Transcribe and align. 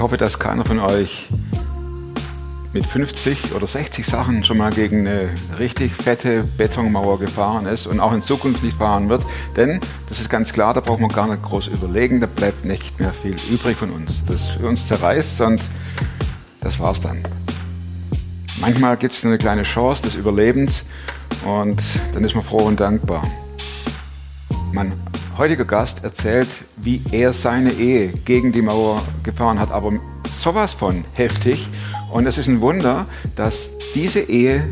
Ich 0.00 0.02
hoffe, 0.02 0.16
dass 0.16 0.38
keiner 0.38 0.64
von 0.64 0.78
euch 0.80 1.28
mit 2.72 2.86
50 2.86 3.52
oder 3.54 3.66
60 3.66 4.06
Sachen 4.06 4.42
schon 4.44 4.56
mal 4.56 4.72
gegen 4.72 5.06
eine 5.06 5.28
richtig 5.58 5.94
fette 5.94 6.42
Betonmauer 6.56 7.18
gefahren 7.18 7.66
ist 7.66 7.86
und 7.86 8.00
auch 8.00 8.14
in 8.14 8.22
Zukunft 8.22 8.62
nicht 8.62 8.78
fahren 8.78 9.10
wird. 9.10 9.26
Denn, 9.56 9.78
das 10.08 10.18
ist 10.18 10.30
ganz 10.30 10.54
klar, 10.54 10.72
da 10.72 10.80
braucht 10.80 11.00
man 11.00 11.10
gar 11.10 11.26
nicht 11.28 11.42
groß 11.42 11.66
überlegen, 11.66 12.18
da 12.18 12.26
bleibt 12.26 12.64
nicht 12.64 12.98
mehr 12.98 13.12
viel 13.12 13.36
übrig 13.50 13.76
von 13.76 13.90
uns. 13.90 14.24
Das 14.24 14.48
für 14.48 14.66
uns 14.68 14.88
zerreißt 14.88 15.42
und 15.42 15.60
das 16.60 16.80
war's 16.80 17.02
dann. 17.02 17.22
Manchmal 18.58 18.96
gibt 18.96 19.12
es 19.12 19.22
eine 19.22 19.36
kleine 19.36 19.64
Chance 19.64 20.04
des 20.04 20.14
Überlebens 20.14 20.84
und 21.44 21.82
dann 22.14 22.24
ist 22.24 22.34
man 22.34 22.42
froh 22.42 22.62
und 22.62 22.80
dankbar. 22.80 23.22
Mein 24.72 24.94
heutiger 25.40 25.64
Gast 25.64 26.04
erzählt, 26.04 26.48
wie 26.76 27.02
er 27.12 27.32
seine 27.32 27.72
Ehe 27.72 28.08
gegen 28.08 28.52
die 28.52 28.60
Mauer 28.60 29.02
gefahren 29.22 29.58
hat, 29.58 29.70
aber 29.70 29.92
sowas 30.30 30.74
von 30.74 31.06
heftig. 31.14 31.66
Und 32.12 32.26
es 32.26 32.36
ist 32.36 32.46
ein 32.46 32.60
Wunder, 32.60 33.06
dass 33.36 33.70
diese 33.94 34.20
Ehe 34.20 34.62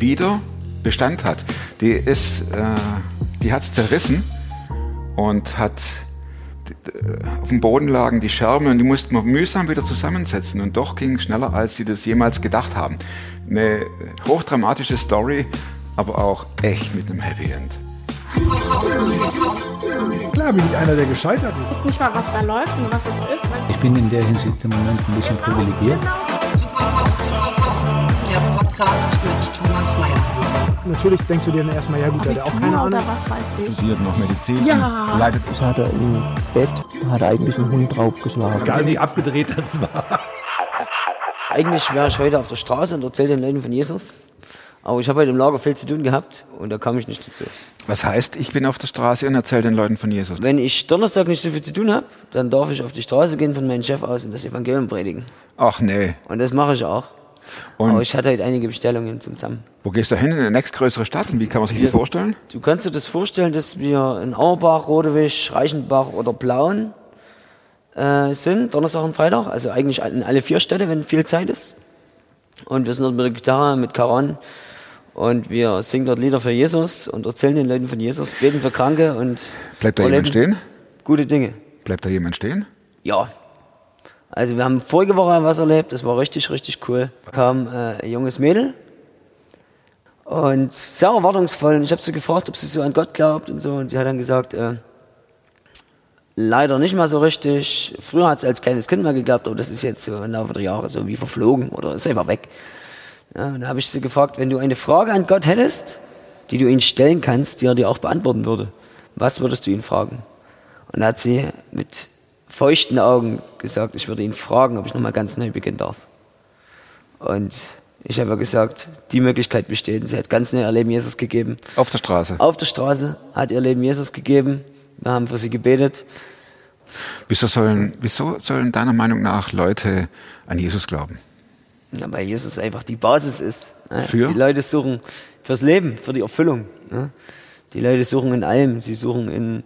wieder 0.00 0.40
Bestand 0.82 1.22
hat. 1.22 1.44
Die 1.80 1.92
ist, 1.92 2.40
äh, 2.52 2.74
die 3.40 3.52
hat's 3.52 3.72
zerrissen 3.72 4.24
und 5.14 5.58
hat 5.58 5.80
auf 7.40 7.48
dem 7.48 7.60
Boden 7.60 7.86
lagen 7.86 8.20
die 8.20 8.28
Scherben 8.28 8.66
und 8.66 8.78
die 8.78 8.84
mussten 8.84 9.14
wir 9.14 9.22
mühsam 9.22 9.68
wieder 9.68 9.84
zusammensetzen 9.84 10.60
und 10.60 10.76
doch 10.76 10.96
ging 10.96 11.14
es 11.14 11.22
schneller, 11.22 11.54
als 11.54 11.76
sie 11.76 11.84
das 11.84 12.04
jemals 12.04 12.40
gedacht 12.40 12.74
haben. 12.74 12.98
Eine 13.48 13.86
hochdramatische 14.26 14.98
Story, 14.98 15.46
aber 15.94 16.18
auch 16.18 16.46
echt 16.62 16.96
mit 16.96 17.08
einem 17.08 17.20
Happy 17.20 17.52
End. 17.52 17.85
Klar 20.32 20.52
bin 20.52 20.62
ich 20.70 20.76
einer, 20.76 20.94
der 20.94 21.06
gescheitert 21.06 21.54
ist. 21.62 21.70
Ich 21.72 21.78
weiß 21.78 21.84
nicht 21.86 22.00
mal, 22.00 22.10
was 22.14 22.24
da 22.32 22.40
läuft 22.42 22.72
und 22.78 22.92
was 22.92 23.00
es 23.02 23.34
ist. 23.36 23.48
Ich 23.68 23.76
bin 23.76 23.96
in 23.96 24.10
der 24.10 24.22
Hinsicht 24.24 24.52
im 24.64 24.70
Moment 24.70 25.00
ein 25.08 25.14
bisschen 25.14 25.36
privilegiert. 25.38 25.98
Der 28.30 28.40
Podcast 28.58 29.24
mit 29.24 29.52
Thomas 29.54 29.94
Mayer. 29.98 30.16
Natürlich 30.84 31.20
denkst 31.22 31.44
du 31.46 31.50
dir 31.52 31.64
dann 31.64 31.74
erstmal, 31.74 32.00
ja 32.00 32.08
gut, 32.08 32.24
der 32.24 32.34
hat 32.36 32.42
auch 32.42 32.60
keine 32.60 32.78
Ahnung. 32.78 32.86
oder 32.88 33.02
was 33.08 33.28
weiß 33.30 33.38
ich. 33.66 33.74
Studiert 33.74 34.00
noch 34.00 34.16
Medizin, 34.16 34.64
Ja. 34.66 35.16
leitet 35.18 35.42
Das 35.50 35.60
hat 35.60 35.78
er 35.78 35.90
im 35.90 36.22
Bett, 36.54 36.68
hat 37.10 37.20
er 37.22 37.28
eigentlich 37.30 37.58
einen 37.58 37.70
Hund 37.72 37.96
draufgeschlagen. 37.96 38.62
Egal 38.62 38.86
wie 38.86 38.98
abgedreht 38.98 39.52
das 39.56 39.80
war. 39.80 40.20
Eigentlich 41.48 41.92
wäre 41.94 42.08
ich 42.08 42.18
heute 42.18 42.38
auf 42.38 42.48
der 42.48 42.56
Straße 42.56 42.94
und 42.94 43.02
erzähle 43.04 43.28
den 43.36 43.40
Leuten 43.40 43.62
von 43.62 43.72
Jesus. 43.72 44.14
Aber 44.86 45.00
ich 45.00 45.08
habe 45.08 45.18
heute 45.18 45.30
im 45.30 45.36
Lager 45.36 45.58
viel 45.58 45.76
zu 45.76 45.84
tun 45.84 46.04
gehabt 46.04 46.44
und 46.60 46.70
da 46.70 46.78
kam 46.78 46.96
ich 46.96 47.08
nicht 47.08 47.26
dazu. 47.26 47.42
Was 47.88 48.04
heißt, 48.04 48.36
ich 48.36 48.52
bin 48.52 48.64
auf 48.64 48.78
der 48.78 48.86
Straße 48.86 49.26
und 49.26 49.34
erzähle 49.34 49.62
den 49.62 49.74
Leuten 49.74 49.96
von 49.96 50.12
Jesus? 50.12 50.40
Wenn 50.40 50.58
ich 50.58 50.86
Donnerstag 50.86 51.26
nicht 51.26 51.42
so 51.42 51.50
viel 51.50 51.60
zu 51.60 51.72
tun 51.72 51.90
habe, 51.90 52.06
dann 52.30 52.50
darf 52.50 52.70
ich 52.70 52.82
auf 52.84 52.92
die 52.92 53.02
Straße 53.02 53.36
gehen 53.36 53.52
von 53.52 53.66
meinem 53.66 53.82
Chef 53.82 54.04
aus 54.04 54.24
und 54.24 54.32
das 54.32 54.44
Evangelium 54.44 54.86
predigen. 54.86 55.24
Ach 55.56 55.80
nee. 55.80 56.14
Und 56.28 56.38
das 56.38 56.52
mache 56.52 56.74
ich 56.74 56.84
auch. 56.84 57.08
Und 57.78 57.90
Aber 57.90 58.00
ich 58.00 58.14
hatte 58.14 58.30
heute 58.30 58.44
einige 58.44 58.68
Bestellungen 58.68 59.20
zum 59.20 59.34
Zusammen. 59.34 59.64
wo 59.82 59.90
gehst 59.90 60.12
du 60.12 60.16
hin? 60.16 60.30
In 60.30 60.36
die 60.36 60.50
nächstgrößere 60.50 61.04
Stadt? 61.04 61.30
Und 61.30 61.40
wie 61.40 61.48
kann 61.48 61.62
man 61.62 61.68
sich 61.68 61.82
das 61.82 61.90
vorstellen? 61.90 62.36
Du 62.52 62.60
kannst 62.60 62.86
dir 62.86 62.92
das 62.92 63.08
vorstellen, 63.08 63.52
dass 63.52 63.80
wir 63.80 64.20
in 64.22 64.34
Auerbach, 64.36 64.86
Rodewisch, 64.86 65.50
Reichenbach 65.52 66.12
oder 66.12 66.32
Plauen 66.32 66.94
äh, 67.96 68.32
sind, 68.34 68.72
Donnerstag 68.72 69.02
und 69.02 69.16
Freitag. 69.16 69.48
Also 69.48 69.68
eigentlich 69.70 70.02
in 70.02 70.22
alle 70.22 70.42
vier 70.42 70.60
Städte, 70.60 70.88
wenn 70.88 71.02
viel 71.02 71.26
Zeit 71.26 71.50
ist. 71.50 71.74
Und 72.66 72.86
wir 72.86 72.94
sind 72.94 73.02
dort 73.02 73.16
mit 73.16 73.24
der 73.24 73.32
Gitarre, 73.32 73.76
mit 73.76 73.92
Karan. 73.92 74.38
Und 75.16 75.48
wir 75.48 75.82
singen 75.82 76.04
dort 76.04 76.18
Lieder 76.18 76.42
für 76.42 76.50
Jesus 76.50 77.08
und 77.08 77.24
erzählen 77.24 77.54
den 77.54 77.66
Leuten 77.66 77.88
von 77.88 77.98
Jesus, 77.98 78.32
beten 78.32 78.60
für 78.60 78.70
Kranke 78.70 79.14
und 79.14 79.38
Bleibt 79.80 79.98
da 79.98 80.04
jemand 80.04 80.28
stehen? 80.28 80.56
Gute 81.04 81.24
Dinge. 81.24 81.54
Bleibt 81.86 82.04
da 82.04 82.10
jemand 82.10 82.36
stehen? 82.36 82.66
Ja. 83.02 83.30
Also 84.28 84.58
wir 84.58 84.64
haben 84.64 84.78
vorige 84.78 85.16
Woche 85.16 85.42
was 85.42 85.58
erlebt, 85.58 85.94
das 85.94 86.04
war 86.04 86.18
richtig, 86.18 86.50
richtig 86.50 86.86
cool. 86.86 87.10
Da 87.24 87.30
kam 87.30 87.66
äh, 87.66 88.02
ein 88.02 88.10
junges 88.10 88.38
Mädel 88.38 88.74
und 90.24 90.74
sehr 90.74 91.08
erwartungsvoll. 91.08 91.76
Und 91.76 91.84
ich 91.84 91.92
habe 91.92 92.02
sie 92.02 92.12
gefragt, 92.12 92.50
ob 92.50 92.56
sie 92.58 92.66
so 92.66 92.82
an 92.82 92.92
Gott 92.92 93.14
glaubt 93.14 93.48
und 93.48 93.60
so. 93.60 93.72
Und 93.72 93.88
sie 93.88 93.96
hat 93.96 94.04
dann 94.04 94.18
gesagt, 94.18 94.52
äh, 94.52 94.74
leider 96.34 96.78
nicht 96.78 96.94
mal 96.94 97.08
so 97.08 97.20
richtig. 97.20 97.96
Früher 98.02 98.28
hat 98.28 98.42
sie 98.42 98.48
als 98.48 98.60
kleines 98.60 98.86
Kind 98.86 99.02
mal 99.02 99.14
geglaubt, 99.14 99.46
aber 99.46 99.56
das 99.56 99.70
ist 99.70 99.80
jetzt 99.80 100.04
so 100.04 100.22
im 100.22 100.32
Laufe 100.32 100.52
der 100.52 100.62
Jahre 100.62 100.90
so 100.90 101.06
wie 101.06 101.16
verflogen 101.16 101.70
oder 101.70 101.94
ist 101.94 102.06
einfach 102.06 102.26
weg. 102.26 102.50
Ja, 103.34 103.48
und 103.48 103.60
da 103.62 103.68
habe 103.68 103.78
ich 103.78 103.88
sie 103.88 104.00
gefragt, 104.00 104.38
wenn 104.38 104.50
du 104.50 104.58
eine 104.58 104.76
Frage 104.76 105.12
an 105.12 105.26
Gott 105.26 105.46
hättest, 105.46 105.98
die 106.50 106.58
du 106.58 106.68
ihm 106.68 106.80
stellen 106.80 107.20
kannst, 107.20 107.60
die 107.60 107.66
er 107.66 107.74
dir 107.74 107.88
auch 107.88 107.98
beantworten 107.98 108.44
würde, 108.44 108.68
was 109.14 109.40
würdest 109.40 109.66
du 109.66 109.70
ihn 109.70 109.82
fragen? 109.82 110.22
Und 110.92 111.00
da 111.00 111.08
hat 111.08 111.18
sie 111.18 111.46
mit 111.72 112.08
feuchten 112.48 112.98
Augen 112.98 113.42
gesagt, 113.58 113.94
ich 113.96 114.08
würde 114.08 114.22
ihn 114.22 114.32
fragen, 114.32 114.78
ob 114.78 114.86
ich 114.86 114.94
nochmal 114.94 115.12
ganz 115.12 115.36
neu 115.36 115.50
beginnen 115.50 115.78
darf. 115.78 115.96
Und 117.18 117.58
ich 118.04 118.20
habe 118.20 118.36
gesagt, 118.36 118.88
die 119.12 119.20
Möglichkeit 119.20 119.68
besteht. 119.68 120.08
Sie 120.08 120.16
hat 120.16 120.30
ganz 120.30 120.52
neu 120.52 120.60
ihr 120.60 120.72
Leben 120.72 120.90
Jesus 120.90 121.16
gegeben. 121.16 121.56
Auf 121.74 121.90
der 121.90 121.98
Straße. 121.98 122.36
Auf 122.38 122.56
der 122.56 122.66
Straße 122.66 123.16
hat 123.34 123.50
ihr 123.50 123.60
Leben 123.60 123.82
Jesus 123.82 124.12
gegeben. 124.12 124.62
Wir 124.98 125.10
haben 125.10 125.26
für 125.26 125.38
sie 125.38 125.50
gebetet. 125.50 126.04
Wieso 127.28 127.46
sollen, 127.48 127.94
wieso 128.00 128.38
sollen 128.38 128.70
deiner 128.70 128.92
Meinung 128.92 129.22
nach 129.22 129.52
Leute 129.52 130.08
an 130.46 130.58
Jesus 130.58 130.86
glauben? 130.86 131.18
Ja, 131.98 132.10
weil 132.12 132.26
Jesus 132.26 132.58
einfach 132.58 132.82
die 132.82 132.96
Basis 132.96 133.40
ist. 133.40 133.74
ne? 133.90 134.02
Für? 134.02 134.28
Die 134.28 134.38
Leute 134.38 134.62
suchen 134.62 135.00
fürs 135.42 135.62
Leben, 135.62 135.96
für 135.98 136.12
die 136.12 136.20
Erfüllung. 136.20 136.66
ne? 136.90 137.10
Die 137.72 137.80
Leute 137.80 138.04
suchen 138.04 138.32
in 138.32 138.44
allem. 138.44 138.80
Sie 138.80 138.94
suchen 138.94 139.28
in 139.28 139.62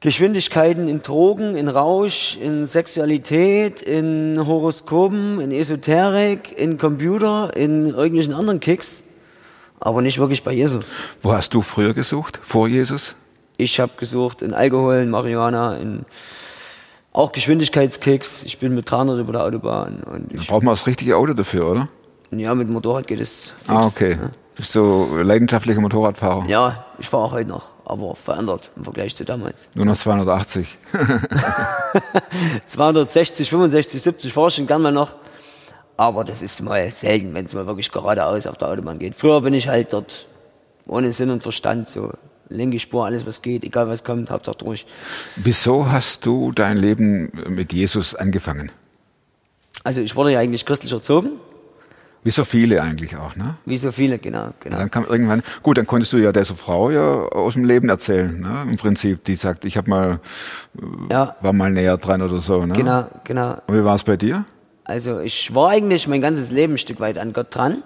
Geschwindigkeiten, 0.00 0.88
in 0.88 1.02
Drogen, 1.02 1.56
in 1.56 1.68
Rausch, 1.68 2.38
in 2.40 2.66
Sexualität, 2.66 3.82
in 3.82 4.40
Horoskopen, 4.46 5.40
in 5.40 5.52
Esoterik, 5.52 6.56
in 6.56 6.78
Computer, 6.78 7.54
in 7.54 7.90
irgendwelchen 7.90 8.32
anderen 8.32 8.60
Kicks. 8.60 9.02
Aber 9.78 10.00
nicht 10.02 10.18
wirklich 10.18 10.42
bei 10.42 10.52
Jesus. 10.52 10.96
Wo 11.22 11.32
hast 11.32 11.52
du 11.54 11.60
früher 11.62 11.92
gesucht? 11.94 12.38
Vor 12.42 12.68
Jesus? 12.68 13.14
Ich 13.58 13.78
habe 13.78 13.92
gesucht 13.98 14.40
in 14.42 14.54
Alkohol, 14.54 14.96
in 14.96 15.10
Marihuana, 15.10 15.76
in 15.76 16.06
auch 17.12 17.32
Geschwindigkeitskicks. 17.32 18.44
Ich 18.44 18.58
bin 18.58 18.74
mit 18.74 18.90
300 18.90 19.18
über 19.20 19.32
der 19.32 19.44
Autobahn 19.44 20.02
und 20.02 20.32
Da 20.32 20.40
ich, 20.40 20.48
braucht 20.48 20.62
man 20.62 20.72
das 20.74 20.86
richtige 20.86 21.16
Auto 21.16 21.32
dafür, 21.34 21.70
oder? 21.70 21.86
ja, 22.30 22.54
mit 22.54 22.68
Motorrad 22.68 23.06
geht 23.06 23.20
es 23.20 23.52
fix. 23.58 23.68
Ah, 23.68 23.86
okay. 23.86 24.16
Bist 24.56 24.74
du 24.74 25.16
leidenschaftlicher 25.22 25.80
Motorradfahrer? 25.80 26.44
Ja, 26.46 26.84
ich 26.98 27.08
fahre 27.08 27.24
auch 27.24 27.32
heute 27.32 27.48
noch, 27.48 27.68
aber 27.84 28.14
verändert 28.14 28.70
im 28.76 28.84
Vergleich 28.84 29.16
zu 29.16 29.24
damals. 29.24 29.68
Nur 29.74 29.86
noch 29.86 29.96
280. 29.96 30.76
260, 32.66 33.48
65, 33.50 34.02
70 34.02 34.32
fahre 34.32 34.48
ich 34.48 34.54
schon 34.54 34.66
gern 34.66 34.82
mal 34.82 34.92
noch. 34.92 35.14
Aber 35.96 36.24
das 36.24 36.40
ist 36.42 36.62
mal 36.62 36.90
selten, 36.90 37.34
wenn 37.34 37.46
es 37.46 37.52
mal 37.52 37.66
wirklich 37.66 37.90
geradeaus 37.90 38.46
auf 38.46 38.56
der 38.56 38.68
Autobahn 38.68 38.98
geht. 38.98 39.16
Früher 39.16 39.40
bin 39.42 39.54
ich 39.54 39.68
halt 39.68 39.92
dort 39.92 40.26
ohne 40.86 41.12
Sinn 41.12 41.30
und 41.30 41.42
Verstand 41.42 41.88
so. 41.88 42.10
Linke 42.50 42.78
Spur, 42.78 43.06
alles 43.06 43.26
was 43.26 43.42
geht, 43.42 43.64
egal 43.64 43.88
was 43.88 44.04
kommt, 44.04 44.30
Hauptsache 44.30 44.58
durch. 44.58 44.86
Wieso 45.36 45.90
hast 45.90 46.26
du 46.26 46.52
dein 46.52 46.76
Leben 46.76 47.30
mit 47.48 47.72
Jesus 47.72 48.14
angefangen? 48.14 48.70
Also 49.84 50.00
ich 50.02 50.14
wurde 50.16 50.32
ja 50.32 50.40
eigentlich 50.40 50.66
christlich 50.66 50.92
erzogen, 50.92 51.30
Wie 52.22 52.30
so 52.30 52.44
viele 52.44 52.82
eigentlich 52.82 53.16
auch, 53.16 53.34
ne? 53.36 53.54
wie 53.64 53.78
so 53.78 53.92
viele, 53.92 54.18
genau. 54.18 54.50
genau. 54.60 54.76
Dann 54.76 54.90
kam 54.90 55.06
irgendwann, 55.06 55.42
gut, 55.62 55.78
dann 55.78 55.86
konntest 55.86 56.12
du 56.12 56.18
ja 56.18 56.32
dieser 56.32 56.54
Frau 56.54 56.90
ja 56.90 57.00
aus 57.28 57.54
dem 57.54 57.64
Leben 57.64 57.88
erzählen, 57.88 58.38
ne? 58.38 58.66
Im 58.70 58.76
Prinzip, 58.76 59.24
die 59.24 59.36
sagt, 59.36 59.64
ich 59.64 59.78
hab 59.78 59.88
mal, 59.88 60.20
Ja, 61.10 61.36
war 61.40 61.54
mal 61.54 61.70
näher 61.70 61.96
dran 61.96 62.20
oder 62.20 62.40
so, 62.40 62.66
ne? 62.66 62.74
genau, 62.74 63.06
genau. 63.24 63.56
Und 63.68 63.74
wie 63.78 63.84
war 63.84 63.94
es 63.94 64.04
bei 64.04 64.18
dir? 64.18 64.44
Also 64.84 65.20
ich 65.20 65.54
war 65.54 65.70
eigentlich 65.70 66.08
mein 66.08 66.20
ganzes 66.20 66.50
Leben 66.50 66.74
ein 66.74 66.78
Stück 66.78 67.00
weit 67.00 67.16
an 67.16 67.32
Gott 67.32 67.54
dran, 67.54 67.82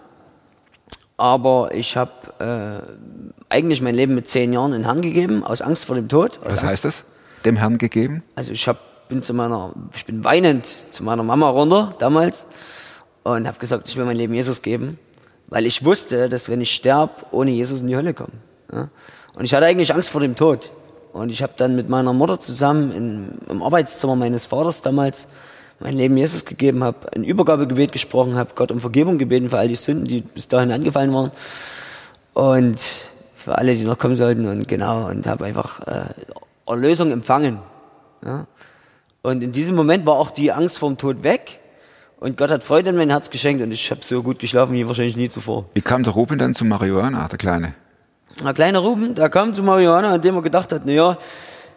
aber 1.16 1.74
ich 1.74 1.96
habe 1.96 2.10
äh, 2.38 3.44
eigentlich 3.48 3.80
mein 3.82 3.94
Leben 3.94 4.14
mit 4.14 4.28
zehn 4.28 4.52
Jahren 4.52 4.72
in 4.72 4.80
den 4.80 4.84
Herrn 4.84 5.02
gegeben, 5.02 5.44
aus 5.44 5.62
Angst 5.62 5.84
vor 5.84 5.96
dem 5.96 6.08
Tod. 6.08 6.40
Was 6.42 6.58
Angst, 6.58 6.64
heißt 6.64 6.84
das? 6.84 7.04
Dem 7.44 7.56
Herrn 7.56 7.78
gegeben? 7.78 8.22
Also 8.34 8.52
ich 8.52 8.66
hab, 8.66 9.08
bin 9.08 9.22
zu 9.22 9.34
meiner, 9.34 9.72
ich 9.94 10.06
bin 10.06 10.24
weinend 10.24 10.66
zu 10.90 11.04
meiner 11.04 11.22
Mama 11.22 11.48
runter 11.50 11.94
damals 11.98 12.46
und 13.22 13.46
habe 13.46 13.58
gesagt, 13.58 13.88
ich 13.88 13.96
will 13.96 14.04
mein 14.04 14.16
Leben 14.16 14.34
Jesus 14.34 14.62
geben, 14.62 14.98
weil 15.46 15.66
ich 15.66 15.84
wusste, 15.84 16.28
dass 16.28 16.48
wenn 16.48 16.60
ich 16.60 16.74
sterb, 16.74 17.26
ohne 17.30 17.50
Jesus 17.50 17.80
in 17.82 17.88
die 17.88 17.96
Hölle 17.96 18.14
komme. 18.14 18.32
Ja? 18.72 18.88
Und 19.34 19.44
ich 19.44 19.54
hatte 19.54 19.66
eigentlich 19.66 19.94
Angst 19.94 20.10
vor 20.10 20.20
dem 20.20 20.36
Tod. 20.36 20.70
Und 21.12 21.30
ich 21.30 21.44
habe 21.44 21.52
dann 21.56 21.76
mit 21.76 21.88
meiner 21.88 22.12
Mutter 22.12 22.40
zusammen 22.40 22.90
in, 22.90 23.28
im 23.48 23.62
Arbeitszimmer 23.62 24.16
meines 24.16 24.46
Vaters 24.46 24.82
damals 24.82 25.28
mein 25.80 25.94
Leben 25.94 26.16
Jesus 26.16 26.44
gegeben, 26.44 26.82
habe 26.84 27.12
ein 27.14 27.24
Übergabegebet 27.24 27.92
gesprochen, 27.92 28.36
habe 28.36 28.50
Gott 28.54 28.70
um 28.72 28.80
Vergebung 28.80 29.18
gebeten 29.18 29.48
für 29.50 29.58
all 29.58 29.68
die 29.68 29.74
Sünden, 29.74 30.06
die 30.06 30.20
bis 30.20 30.48
dahin 30.48 30.72
angefallen 30.72 31.12
waren. 31.12 31.30
Und 32.32 32.80
für 33.34 33.58
alle, 33.58 33.74
die 33.74 33.84
noch 33.84 33.98
kommen 33.98 34.14
sollten. 34.16 34.46
Und 34.46 34.66
genau, 34.68 35.08
und 35.08 35.26
habe 35.26 35.44
einfach 35.44 35.80
äh, 35.86 36.06
Erlösung 36.66 37.10
empfangen. 37.12 37.58
Ja? 38.24 38.46
Und 39.22 39.42
in 39.42 39.52
diesem 39.52 39.74
Moment 39.74 40.06
war 40.06 40.14
auch 40.14 40.30
die 40.30 40.52
Angst 40.52 40.78
vorm 40.78 40.96
Tod 40.96 41.22
weg. 41.22 41.60
Und 42.20 42.36
Gott 42.38 42.50
hat 42.50 42.64
Freude 42.64 42.90
in 42.90 42.96
mein 42.96 43.10
Herz 43.10 43.28
geschenkt 43.28 43.62
und 43.62 43.70
ich 43.70 43.90
habe 43.90 44.00
so 44.02 44.22
gut 44.22 44.38
geschlafen 44.38 44.72
wie 44.72 44.86
wahrscheinlich 44.88 45.16
nie 45.16 45.28
zuvor. 45.28 45.66
Wie 45.74 45.82
kam 45.82 46.04
der 46.04 46.14
Ruben 46.14 46.38
dann 46.38 46.54
zu 46.54 46.64
Marihuana, 46.64 47.28
der 47.28 47.36
Kleine? 47.36 47.74
Ein 48.42 48.54
kleiner 48.54 48.78
Ruben, 48.78 49.14
der 49.14 49.28
kam 49.28 49.52
zu 49.52 49.62
Marihuana, 49.62 50.14
an 50.14 50.22
dem 50.22 50.34
er 50.34 50.42
gedacht 50.42 50.72
hat, 50.72 50.86
naja, 50.86 51.18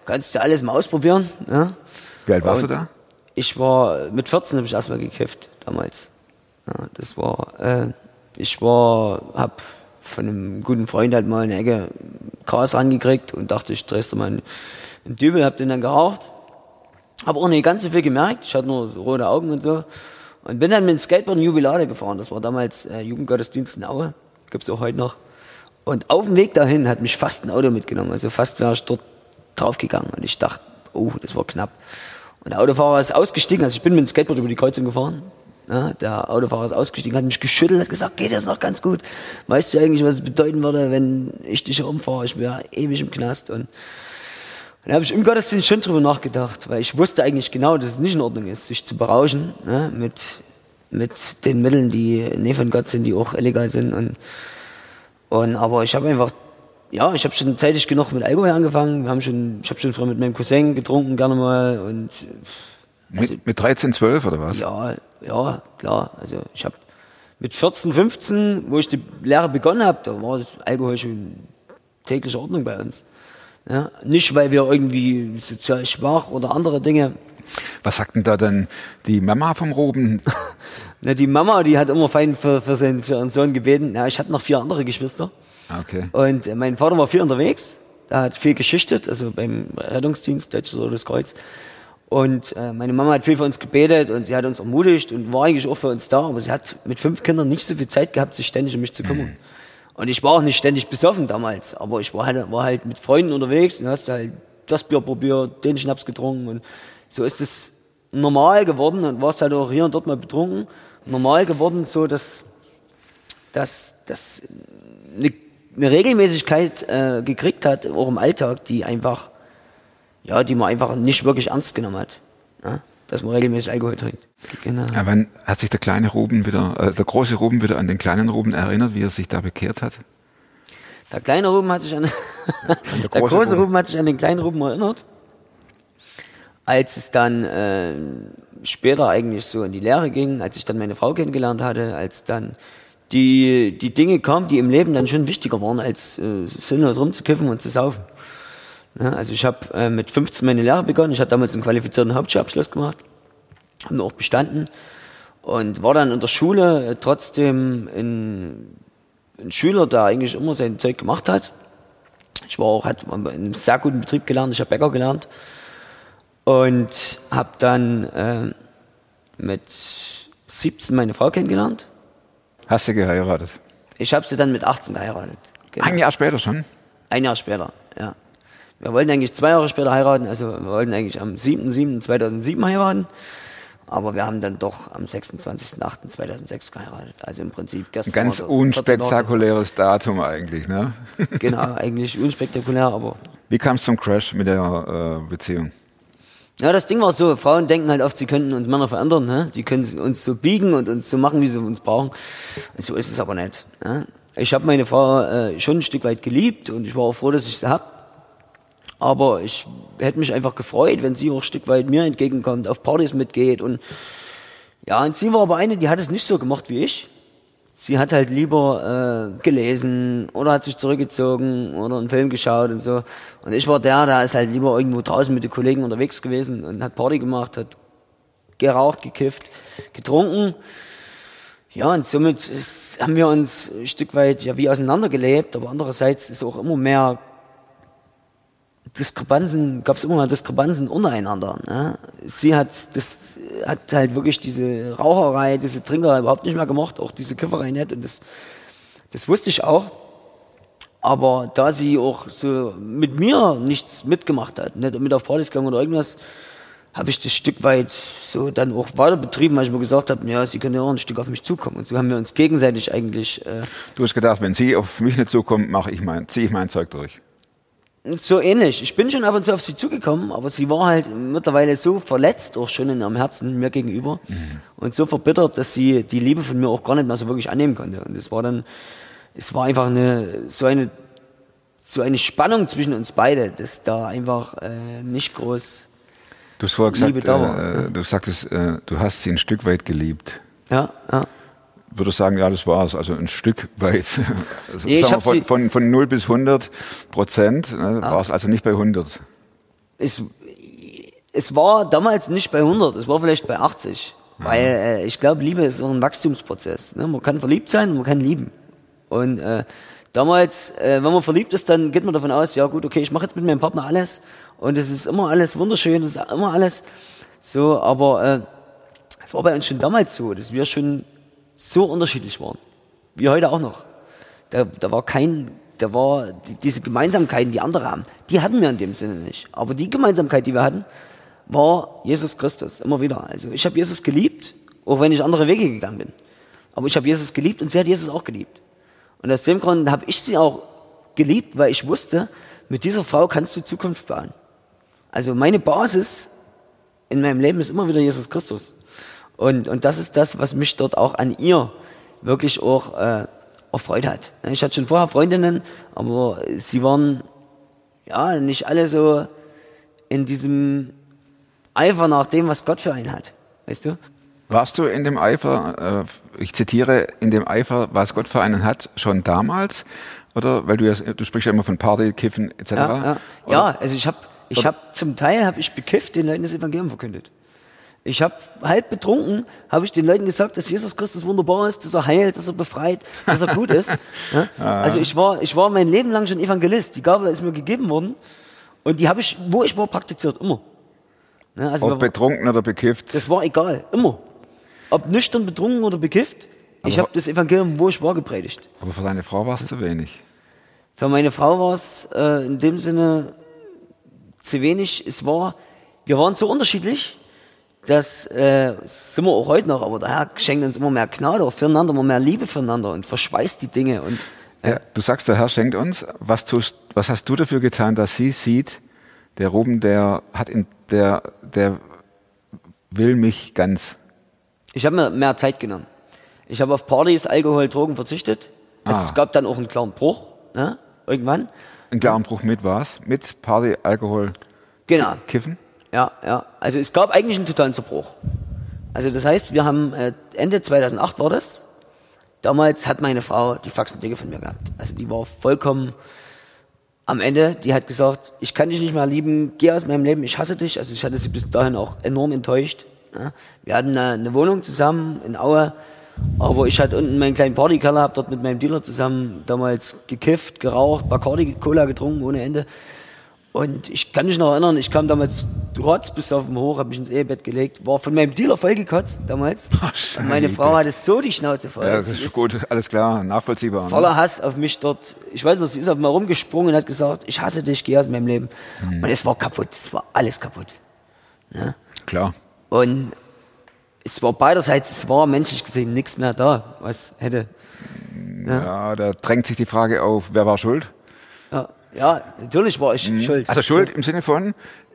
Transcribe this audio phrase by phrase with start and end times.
[0.06, 1.30] kannst du alles mal ausprobieren.
[1.52, 1.68] Ja?
[2.26, 2.88] Wie alt warst du Und- da?
[3.38, 6.10] Ich war, mit 14 habe ich erstmal gekifft, damals.
[6.66, 7.94] Ja, das war, äh,
[8.36, 9.62] ich war, hab
[10.01, 11.89] von einem guten Freund halt mal eine Ecke
[12.48, 14.42] Gras angekriegt und dachte, ich drehst mal einen,
[15.06, 16.31] einen Dübel, hab den dann geraucht.
[17.28, 19.83] Hab auch nicht ganz so viel gemerkt, ich hatte nur so rote Augen und so.
[20.44, 22.18] Und bin dann mit dem Skateboard in Jubilade gefahren.
[22.18, 24.16] Das war damals äh, Jugendgottesdienst in Aue,
[24.50, 25.16] gibt's auch heute noch.
[25.86, 28.12] Und auf dem Weg dahin hat mich fast ein Auto mitgenommen.
[28.12, 29.01] Also fast wäre ich dort
[29.56, 30.10] draufgegangen.
[30.16, 30.63] Und ich dachte,
[30.94, 31.69] oh, das war knapp.
[32.48, 33.66] Und der Autofahrer ist ausgestiegen.
[33.66, 35.22] Also ich bin mit dem Skateboard über die Kreuzung gefahren.
[35.68, 39.02] Ja, der Autofahrer ist ausgestiegen, hat mich geschüttelt, hat gesagt, geht das noch ganz gut.
[39.48, 42.24] Weißt du eigentlich, was es bedeuten würde, wenn ich dich umfahre?
[42.24, 43.50] Ich wäre ewig im Knast.
[43.50, 43.68] Und
[44.86, 48.00] dann habe ich im Gottesdienst schon drüber nachgedacht, weil ich wusste eigentlich genau, dass es
[48.00, 50.14] nicht in Ordnung ist, sich zu berauschen ne, mit,
[50.90, 51.12] mit
[51.44, 53.94] den Mitteln, die nicht von Gott sind, die auch illegal sind.
[53.94, 54.16] Und,
[55.28, 56.32] und aber ich habe einfach,
[56.92, 59.04] ja, ich habe schon zeitig genug mit Alkohol angefangen.
[59.04, 61.80] Wir haben schon, ich habe schon früher mit meinem Cousin getrunken, gerne mal.
[61.80, 62.10] Und
[63.10, 64.60] Mit, mit 13, 12 oder was?
[64.60, 66.12] ja, ja, klar.
[66.19, 66.75] Also ich habe
[67.39, 71.36] mit 14, 15, wo ich die Lehre begonnen habe, da war Alkohol schon
[72.06, 73.04] tägliche Ordnung bei uns.
[73.69, 77.13] Ja, nicht, weil wir irgendwie sozial schwach oder andere Dinge.
[77.83, 78.68] Was sagt denn da dann
[79.06, 80.22] die Mama vom Ruben?
[81.01, 83.94] Na, die Mama, die hat immer fein für, für, seinen, für ihren Sohn gebeten.
[83.94, 85.31] Ja, ich hatte noch vier andere Geschwister.
[85.69, 86.04] Ah, Okay.
[86.12, 87.78] Und mein Vater war viel unterwegs.
[88.10, 91.36] Er hat viel geschichtet, also beim Rettungsdienst, Deutsches Rotes Kreuz.
[92.10, 95.34] Und äh, meine Mama hat viel für uns gebetet und sie hat uns ermutigt und
[95.34, 96.22] war eigentlich auch für uns da.
[96.28, 98.94] Aber sie hat mit fünf Kindern nicht so viel Zeit gehabt, sich ständig um mich
[98.94, 99.36] zu kümmern.
[99.94, 103.00] Und ich war auch nicht ständig besoffen damals, aber ich war halt, war halt mit
[103.00, 104.31] Freunden unterwegs und hast halt
[104.68, 106.64] das Bier probiert, den Schnaps getrunken und
[107.10, 107.81] so ist es
[108.12, 110.68] normal geworden und warst halt auch hier und dort mal betrunken.
[111.06, 112.44] Normal geworden, so dass,
[113.54, 114.48] dass, dass
[115.18, 115.34] eine,
[115.78, 119.30] eine Regelmäßigkeit äh, gekriegt hat, auch im Alltag, die einfach,
[120.24, 122.20] ja, die man einfach nicht wirklich ernst genommen hat.
[122.64, 122.82] Ja?
[123.08, 124.28] Dass man regelmäßig Alkohol trinkt.
[124.64, 124.86] Genau.
[124.94, 127.98] Ja, wann hat sich der kleine Ruben wieder, äh, der große Ruben wieder an den
[127.98, 129.94] kleinen Ruben erinnert, wie er sich da bekehrt hat?
[131.12, 132.04] Der kleine Ruben hat sich an,
[132.68, 132.78] der,
[133.22, 133.62] große große Ruben.
[133.64, 135.06] Ruben hat sich an den kleinen Ruben erinnert.
[136.66, 137.96] Als es dann äh,
[138.64, 142.26] später eigentlich so in die Lehre ging, als ich dann meine Frau kennengelernt hatte, als
[142.26, 142.58] dann
[143.12, 147.48] die, die Dinge kamen, die im Leben dann schon wichtiger waren, als äh, sinnlos rumzukiffen
[147.50, 148.01] und zu saufen.
[149.00, 151.13] Ja, also ich habe äh, mit 15 meine Lehre begonnen.
[151.13, 152.98] Ich hatte damals einen qualifizierten Hauptschulabschluss gemacht,
[153.86, 154.69] habe auch bestanden
[155.42, 158.75] und war dann in der Schule äh, trotzdem ein,
[159.39, 161.54] ein Schüler, der eigentlich immer sein Zeug gemacht hat.
[162.50, 164.54] Ich war auch hat in einem sehr guten Betrieb gelernt.
[164.54, 165.27] Ich habe Bäcker gelernt
[166.44, 168.54] und habe dann äh,
[169.38, 169.62] mit
[170.48, 171.88] 17 meine Frau kennengelernt.
[172.68, 173.52] Hast du geheiratet?
[173.98, 175.38] Ich habe sie dann mit 18 geheiratet.
[175.72, 175.86] Genau.
[175.86, 176.64] Ein Jahr später schon?
[177.10, 178.14] Ein Jahr später, ja.
[178.80, 183.08] Wir wollten eigentlich zwei Jahre später heiraten, also wir wollten eigentlich am 7.7.2007 heiraten,
[183.88, 187.16] aber wir haben dann doch am 26.08.2006 geheiratet.
[187.22, 188.14] Also im Prinzip Ein gestern.
[188.14, 188.60] ganz der 14.
[188.60, 190.94] unspektakuläres Datum eigentlich, ne?
[191.40, 193.16] Genau, eigentlich unspektakulär, aber
[193.50, 195.72] Wie kam es zum Crash mit der äh, Beziehung?
[196.59, 199.51] Ja, das Ding war so, Frauen denken halt oft, sie könnten uns Männer verändern, ne?
[199.54, 202.09] die können uns so biegen und uns so machen, wie sie uns brauchen.
[202.75, 203.68] Und so ist es aber nicht.
[203.83, 204.07] Ne?
[204.36, 207.30] Ich habe meine Frau äh, schon ein Stück weit geliebt und ich war auch froh,
[207.30, 207.95] dass ich sie hab.
[208.98, 209.68] Aber ich
[210.00, 213.61] hätte mich einfach gefreut, wenn sie auch ein Stück weit mir entgegenkommt, auf Partys mitgeht
[213.61, 213.80] und
[214.87, 217.09] ja, und sie war aber eine, die hat es nicht so gemacht wie ich.
[217.80, 222.80] Sie hat halt lieber äh, gelesen oder hat sich zurückgezogen oder einen Film geschaut und
[222.80, 223.04] so.
[223.46, 226.66] Und ich war der, der ist halt lieber irgendwo draußen mit den Kollegen unterwegs gewesen
[226.66, 227.78] und hat Party gemacht, hat
[228.57, 229.52] geraucht, gekifft,
[229.94, 230.56] getrunken.
[231.69, 236.31] Ja, und somit ist, haben wir uns ein Stück weit ja wie auseinandergelebt, aber andererseits
[236.31, 237.19] ist auch immer mehr
[238.97, 241.59] Diskrepanzen, gab es immer mal Diskrepanzen untereinander.
[241.66, 241.97] Ne?
[242.25, 247.11] Sie hat das hat halt wirklich diese Raucherei, diese Trinkerei überhaupt nicht mehr gemacht, auch
[247.11, 247.94] diese Kifferei nicht.
[247.94, 248.21] Und das,
[249.11, 249.92] das wusste ich auch.
[251.01, 255.68] Aber da sie auch so mit mir nichts mitgemacht hat, nicht mit auf Partys gegangen
[255.68, 256.18] oder irgendwas,
[256.94, 260.27] habe ich das Stück weit so dann auch weiter betrieben, weil ich mir gesagt habe,
[260.27, 261.77] ja, sie können ja auch ein Stück auf mich zukommen.
[261.77, 263.61] Und so haben wir uns gegenseitig eigentlich äh,
[263.94, 266.69] Du hast gedacht, wenn sie auf mich nicht zukommt, mache ich mein, ziehe ich mein
[266.69, 267.21] Zeug durch.
[268.16, 268.81] So ähnlich.
[268.81, 271.99] Ich bin schon ab und zu auf sie zugekommen, aber sie war halt mittlerweile so
[271.99, 274.19] verletzt, auch schon in ihrem Herzen mir gegenüber
[274.78, 277.49] und so verbittert, dass sie die Liebe von mir auch gar nicht mehr so wirklich
[277.49, 278.04] annehmen konnte.
[278.04, 278.64] Und es war dann,
[279.35, 280.90] es war einfach eine, so eine,
[281.87, 285.87] so eine Spannung zwischen uns beide, dass da einfach äh, nicht groß,
[286.59, 290.42] Du hast vorher gesagt, äh, du sagtest, äh, du hast sie ein Stück weit geliebt.
[290.69, 291.23] ja, ja.
[291.97, 294.06] Würde sagen, ja, das war's, also ein Stück weit.
[294.71, 296.69] Also, Nee, hab von, von, von 0 bis 100
[297.09, 299.07] Prozent, ne, war es also nicht bei 100.
[299.97, 300.21] es,
[301.31, 304.16] es war damals nicht bei 100, es war vielleicht bei 80.
[304.39, 306.95] Weil äh, ich glaube, Liebe ist so ein Wachstumsprozess.
[306.95, 307.07] Ne?
[307.07, 308.51] Man kann verliebt sein und man kann lieben.
[309.09, 309.63] Und äh,
[310.13, 313.11] damals, äh, wenn man verliebt ist, dann geht man davon aus, ja gut, okay, ich
[313.11, 314.21] mache jetzt mit meinem Partner alles
[314.59, 316.83] und es ist immer alles wunderschön, es ist immer alles
[317.42, 318.39] so, aber äh,
[319.25, 321.04] es war bei uns schon damals so, dass wir schon
[321.57, 322.57] so unterschiedlich waren.
[323.16, 323.83] Wie heute auch noch.
[324.52, 328.69] Da, da war kein, da war die, diese Gemeinsamkeiten, die andere haben, die hatten wir
[328.69, 329.47] in dem Sinne nicht.
[329.52, 330.85] Aber die Gemeinsamkeit, die wir hatten,
[331.47, 333.30] war Jesus Christus, immer wieder.
[333.30, 334.54] Also ich habe Jesus geliebt,
[334.85, 336.14] auch wenn ich andere Wege gegangen bin.
[336.76, 338.61] Aber ich habe Jesus geliebt und sie hat Jesus auch geliebt.
[339.21, 340.61] Und aus dem Grund habe ich sie auch
[341.16, 342.30] geliebt, weil ich wusste,
[342.69, 344.31] mit dieser Frau kannst du Zukunft bauen.
[345.09, 346.30] Also meine Basis
[347.09, 348.73] in meinem Leben ist immer wieder Jesus Christus.
[349.38, 351.72] Und, und das ist das, was mich dort auch an ihr
[352.22, 353.28] wirklich auch äh,
[353.72, 354.34] erfreut hat.
[354.44, 355.62] Ich hatte schon vorher Freundinnen,
[355.96, 357.24] aber sie waren
[358.06, 359.28] ja nicht alle so
[360.10, 360.94] in diesem
[361.74, 363.34] Eifer nach dem, was Gott für einen hat.
[363.68, 363.98] Weißt du?
[364.50, 366.06] Warst du in dem Eifer,
[366.38, 369.84] äh, ich zitiere, in dem Eifer, was Gott für einen hat, schon damals?
[370.36, 372.72] Oder weil du ja, du sprichst ja immer von Party, Kiffen etc.
[372.72, 373.18] Ja, ja.
[373.48, 374.18] Ja also ich habe
[374.50, 377.32] ich hab, zum Teil habe ich bekifft den Leuten das Evangelium verkündet.
[378.07, 381.94] Ich habe halb betrunken, habe ich den Leuten gesagt, dass Jesus Christus wunderbar ist, dass
[381.94, 383.92] er heilt, dass er befreit, dass er gut ist.
[384.31, 384.81] Ja?
[384.81, 386.95] Also ich war, ich war mein Leben lang schon Evangelist.
[386.95, 388.16] Die Gabe ist mir gegeben worden
[388.83, 390.61] und die habe ich, wo ich war, praktiziert immer.
[391.57, 393.14] Ja, also Ob betrunken oder bekifft.
[393.14, 394.19] das war egal, immer.
[394.90, 396.47] Ob nüchtern, betrunken oder bekifft,
[396.85, 398.69] ich Aber- habe das Evangelium, wo ich war, gepredigt.
[398.80, 400.21] Aber für deine Frau war es zu wenig.
[400.95, 403.33] Für meine Frau war es äh, in dem Sinne
[404.42, 405.06] zu wenig.
[405.06, 405.56] Es war,
[406.06, 407.18] wir waren so unterschiedlich,
[407.88, 411.08] dass äh, das sind wir auch heute noch, aber der Herr schenkt uns immer mehr
[411.08, 414.02] Gnade auch füreinander, immer mehr Liebe füreinander und verschweißt die Dinge.
[414.02, 414.20] Und
[414.64, 416.06] Ja, du sagst, der Herr schenkt uns.
[416.20, 418.82] Was, tust, was hast du dafür getan, dass sie sieht,
[419.38, 421.80] der Ruben, der hat in, der, der
[422.92, 423.98] will mich ganz.
[424.74, 425.86] ich habe mir mehr Zeit genommen.
[426.48, 428.52] Ich habe auf Partys, Alkohol, Drogen verzichtet.
[428.86, 428.92] Ah.
[428.92, 430.78] Es gab dann auch einen klaren Bruch, ne?
[431.06, 431.50] irgendwann.
[431.92, 433.00] Einen klaren Bruch mit was?
[433.06, 434.32] Mit Party, Alkohol,
[434.88, 435.16] Genau.
[435.28, 435.58] Kiffen?
[435.97, 436.45] Ja, ja.
[436.59, 438.11] Also es gab eigentlich einen totalen Zerbruch.
[438.94, 441.63] Also das heißt, wir haben äh, Ende 2008 war das.
[442.44, 444.71] Damals hat meine Frau die Faxen dicke von mir gehabt.
[444.77, 445.94] Also die war vollkommen
[447.07, 447.56] am Ende.
[447.63, 450.56] Die hat gesagt, ich kann dich nicht mehr lieben, geh aus meinem Leben, ich hasse
[450.56, 450.77] dich.
[450.77, 452.85] Also ich hatte sie bis dahin auch enorm enttäuscht.
[453.18, 453.33] Ja.
[453.63, 455.73] Wir hatten eine, eine Wohnung zusammen in Aue.
[456.37, 460.59] Aber ich hatte unten meinen kleinen Partykeller, hab dort mit meinem Dealer zusammen damals gekifft,
[460.59, 462.68] geraucht, Bacardi, Cola getrunken ohne Ende.
[463.57, 466.90] Und ich kann mich noch erinnern, ich kam damals trotz bis auf dem Hoch, habe
[466.90, 469.68] mich ins Ehebett gelegt, war von meinem Dealer vollgekotzt damals.
[470.19, 471.87] und meine Frau hatte so die Schnauze voll.
[471.87, 473.85] Ja, das ist gut, alles klar, nachvollziehbar.
[473.85, 473.90] Ne?
[473.90, 475.16] Voller Hass auf mich dort.
[475.33, 477.97] Ich weiß noch, sie ist auf mir rumgesprungen und hat gesagt, ich hasse dich, geh
[477.97, 478.49] aus meinem Leben.
[478.81, 479.04] Hm.
[479.04, 480.68] Und es war kaputt, es war alles kaputt.
[482.06, 482.35] Klar.
[482.69, 483.14] Und
[484.04, 487.47] es war beiderseits, es war menschlich gesehen nichts mehr da, was hätte.
[488.45, 488.95] Ja.
[488.95, 490.92] da drängt sich die Frage auf, wer war schuld?
[491.97, 493.49] Ja, ja natürlich war ich schuld.
[493.49, 494.54] Also Schuld im Sinne von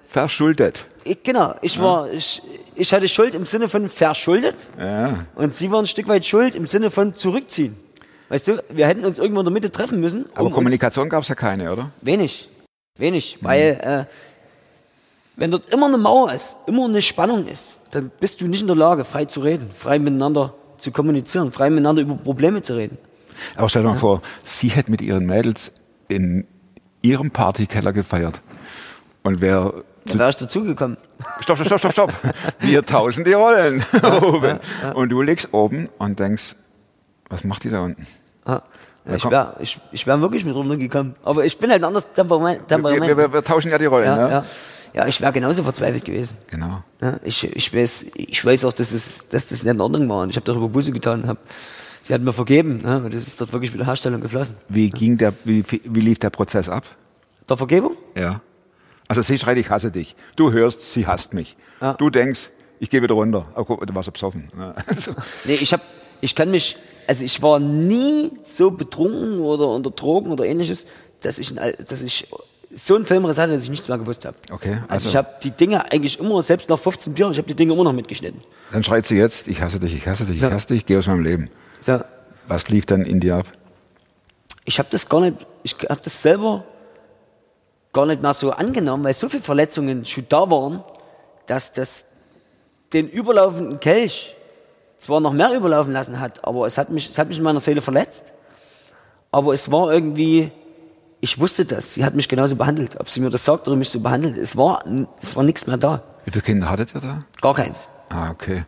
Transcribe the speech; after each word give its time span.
verschuldet. 0.08 0.86
Ich, 1.04 1.22
genau, 1.22 1.54
ich 1.62 1.80
war, 1.80 2.10
ich, 2.10 2.42
ich 2.76 2.92
hatte 2.92 3.08
Schuld 3.08 3.34
im 3.34 3.46
Sinne 3.46 3.68
von 3.68 3.88
verschuldet. 3.88 4.68
Ja. 4.78 5.24
Und 5.34 5.56
sie 5.56 5.70
waren 5.70 5.84
ein 5.84 5.86
Stück 5.86 6.08
weit 6.08 6.26
schuld 6.26 6.54
im 6.54 6.66
Sinne 6.66 6.90
von 6.90 7.14
zurückziehen. 7.14 7.76
Weißt 8.28 8.48
du, 8.48 8.62
wir 8.70 8.86
hätten 8.86 9.04
uns 9.04 9.18
irgendwo 9.18 9.40
in 9.40 9.46
der 9.46 9.52
Mitte 9.52 9.70
treffen 9.70 10.00
müssen. 10.00 10.26
Aber 10.34 10.46
um 10.46 10.52
Kommunikation 10.52 11.08
gab 11.08 11.22
es 11.22 11.28
ja 11.28 11.34
keine, 11.34 11.72
oder? 11.72 11.90
Wenig. 12.00 12.48
Wenig. 12.98 13.38
Weil, 13.40 14.06
äh, 14.08 14.12
wenn 15.36 15.50
dort 15.50 15.72
immer 15.72 15.86
eine 15.86 15.98
Mauer 15.98 16.32
ist, 16.32 16.56
immer 16.66 16.84
eine 16.84 17.02
Spannung 17.02 17.46
ist, 17.46 17.80
dann 17.90 18.10
bist 18.20 18.40
du 18.40 18.46
nicht 18.46 18.60
in 18.60 18.66
der 18.66 18.76
Lage, 18.76 19.04
frei 19.04 19.24
zu 19.24 19.40
reden, 19.40 19.70
frei 19.74 19.98
miteinander 19.98 20.54
zu 20.78 20.92
kommunizieren, 20.92 21.52
frei 21.52 21.70
miteinander 21.70 22.02
über 22.02 22.14
Probleme 22.16 22.62
zu 22.62 22.76
reden. 22.76 22.98
Aber 23.56 23.68
stell 23.68 23.82
dir 23.82 23.88
mal 23.88 23.96
vor, 23.96 24.22
sie 24.44 24.68
hätte 24.68 24.90
mit 24.90 25.00
ihren 25.00 25.26
Mädels 25.26 25.72
in 26.08 26.46
ihrem 27.02 27.30
Partykeller 27.30 27.92
gefeiert. 27.92 28.40
Und 29.22 29.40
wer. 29.40 29.72
Da 30.06 30.18
wäre 30.18 30.30
ich 30.30 30.36
dazugekommen. 30.36 30.96
Stopp, 31.40 31.58
stopp, 31.58 31.66
stopp, 31.66 31.78
stopp, 31.78 31.92
stopp. 31.92 32.34
Wir 32.60 32.84
tauschen 32.84 33.24
die 33.24 33.34
Rollen. 33.34 33.84
oben. 34.22 34.58
Und 34.94 35.10
du 35.10 35.22
liegst 35.22 35.52
oben 35.52 35.88
und 35.98 36.18
denkst, 36.18 36.56
was 37.28 37.44
macht 37.44 37.64
die 37.64 37.70
da 37.70 37.80
unten? 37.80 38.06
Ja. 38.46 38.62
Ja, 39.04 39.16
ich 39.16 39.30
wäre 39.30 39.56
ich, 39.58 39.80
ich 39.90 40.06
wär 40.06 40.20
wirklich 40.20 40.44
mit 40.44 40.54
runtergekommen. 40.54 41.14
Aber 41.24 41.44
ich 41.44 41.58
bin 41.58 41.70
halt 41.70 41.82
ein 41.82 41.86
anderes 41.86 42.12
Temperament. 42.12 42.60
Wir, 42.60 42.66
Temperament. 42.68 43.08
wir, 43.08 43.16
wir, 43.16 43.32
wir 43.32 43.42
tauschen 43.42 43.70
ja 43.70 43.78
die 43.78 43.86
Rollen. 43.86 44.04
ja, 44.04 44.16
ne? 44.16 44.30
ja. 44.30 44.44
ja, 44.94 45.06
ich 45.08 45.20
wäre 45.20 45.32
genauso 45.32 45.64
verzweifelt 45.64 46.04
gewesen. 46.04 46.36
Genau. 46.48 46.84
Ja, 47.00 47.18
ich, 47.24 47.44
ich, 47.44 47.74
weiß, 47.74 48.06
ich 48.14 48.44
weiß 48.44 48.64
auch, 48.64 48.72
dass, 48.72 48.92
es, 48.92 49.28
dass 49.28 49.46
das 49.46 49.64
nicht 49.64 49.72
in 49.72 49.80
Ordnung 49.80 50.08
war. 50.08 50.22
Und 50.22 50.30
ich 50.30 50.36
habe 50.36 50.46
darüber 50.46 50.68
Buße 50.68 50.92
getan. 50.92 51.26
Hab, 51.26 51.38
sie 52.02 52.12
hat 52.14 52.20
mir 52.22 52.32
vergeben. 52.32 52.80
Und 52.82 53.14
das 53.14 53.26
ist 53.26 53.40
dort 53.40 53.52
wirklich 53.52 53.72
wieder 53.72 53.86
Herstellung 53.86 54.20
geflossen. 54.20 54.56
Wie 54.68 54.90
ging 54.90 55.16
der, 55.18 55.32
wie, 55.44 55.64
wie 55.68 56.00
lief 56.00 56.18
der 56.18 56.30
Prozess 56.30 56.68
ab? 56.68 56.84
Der 57.48 57.56
Vergebung? 57.56 57.96
Ja. 58.16 58.40
Also 59.08 59.22
sie 59.22 59.38
schreit, 59.38 59.58
ich 59.58 59.68
hasse 59.70 59.90
dich. 59.90 60.14
Du 60.36 60.52
hörst, 60.52 60.92
sie 60.92 61.06
hasst 61.06 61.34
mich. 61.34 61.56
Ja. 61.80 61.94
Du 61.94 62.08
denkst, 62.10 62.50
ich 62.78 62.88
gehe 62.90 63.02
wieder 63.02 63.14
runter. 63.14 63.46
Oh, 63.56 63.64
guck, 63.64 63.86
du 63.86 63.94
warst 63.94 64.12
besoffen. 64.12 64.48
Ja. 64.58 64.74
Nee, 65.44 65.54
ich 65.54 65.72
hab, 65.72 65.80
ich 66.20 66.34
kann 66.34 66.50
mich, 66.50 66.76
also 67.06 67.24
ich 67.24 67.42
war 67.42 67.58
nie 67.58 68.30
so 68.42 68.70
betrunken 68.70 69.40
oder 69.40 69.68
unter 69.68 69.90
Drogen 69.90 70.30
oder 70.30 70.44
ähnliches, 70.46 70.86
dass 71.20 71.38
ich, 71.38 71.54
dass 71.54 72.02
ich 72.02 72.28
so 72.74 72.94
einen 72.94 73.04
Filmriss 73.04 73.36
hatte, 73.38 73.52
dass 73.52 73.64
ich 73.64 73.70
nichts 73.70 73.86
mehr 73.88 73.98
gewusst 73.98 74.24
habe. 74.24 74.36
Okay, 74.50 74.78
Also, 74.88 74.88
also- 74.88 75.08
ich 75.10 75.16
habe 75.16 75.28
die 75.42 75.50
Dinge 75.50 75.92
eigentlich 75.92 76.18
immer, 76.18 76.40
selbst 76.40 76.68
nach 76.70 76.78
15 76.78 77.12
Bier, 77.14 77.30
ich 77.30 77.38
habe 77.38 77.48
die 77.48 77.54
Dinge 77.54 77.74
immer 77.74 77.84
noch 77.84 77.92
mitgeschnitten. 77.92 78.40
Dann 78.72 78.82
schreit 78.82 79.04
sie 79.04 79.16
jetzt, 79.16 79.46
ich 79.48 79.60
hasse 79.60 79.78
dich, 79.78 79.94
ich 79.94 80.06
hasse 80.06 80.24
dich, 80.24 80.36
ich 80.36 80.42
hasse 80.42 80.68
dich, 80.68 80.86
geh 80.86 80.96
aus 80.96 81.06
meinem 81.06 81.22
Leben. 81.22 81.50
So, 81.84 82.00
Was 82.48 82.68
lief 82.68 82.86
dann 82.86 83.02
in 83.02 83.20
dir 83.20 83.36
ab? 83.36 83.46
ich 84.64 84.78
habe 84.78 84.88
das 84.92 85.08
gar 85.08 85.20
nicht, 85.20 85.44
ich 85.64 85.74
habe 85.88 86.00
das 86.02 86.22
selber 86.22 86.64
gar 87.92 88.06
nicht 88.06 88.22
mehr 88.22 88.32
so 88.32 88.52
angenommen, 88.52 89.02
weil 89.04 89.12
so 89.12 89.28
viele 89.28 89.42
Verletzungen 89.42 90.04
schon 90.04 90.26
da 90.28 90.48
waren, 90.50 90.84
dass 91.46 91.72
das 91.72 92.06
den 92.92 93.08
überlaufenden 93.08 93.80
Kelch 93.80 94.36
zwar 94.98 95.18
noch 95.20 95.32
mehr 95.32 95.52
überlaufen 95.52 95.92
lassen 95.92 96.20
hat, 96.20 96.44
aber 96.44 96.66
es 96.66 96.78
hat 96.78 96.90
mich, 96.90 97.10
es 97.10 97.18
hat 97.18 97.28
mich 97.28 97.38
in 97.38 97.44
meiner 97.44 97.58
Seele 97.58 97.80
verletzt. 97.82 98.32
Aber 99.32 99.52
es 99.52 99.70
war 99.72 99.92
irgendwie, 99.92 100.52
ich 101.20 101.40
wusste 101.40 101.64
das, 101.64 101.94
sie 101.94 102.04
hat 102.04 102.14
mich 102.14 102.28
genauso 102.28 102.54
behandelt, 102.54 103.00
ob 103.00 103.08
sie 103.08 103.20
mir 103.20 103.30
das 103.30 103.44
sagt 103.44 103.66
oder 103.66 103.76
mich 103.76 103.90
so 103.90 103.98
behandelt, 103.98 104.36
es 104.38 104.56
war, 104.56 104.84
es 105.20 105.34
war 105.34 105.42
nichts 105.42 105.66
mehr 105.66 105.76
da. 105.76 106.02
Wie 106.24 106.30
viele 106.30 106.42
Kinder 106.42 106.70
hattet 106.70 106.94
ihr 106.94 107.00
da? 107.00 107.18
Gar 107.40 107.54
keins. 107.54 107.88
Ah, 108.10 108.30
okay. 108.30 108.62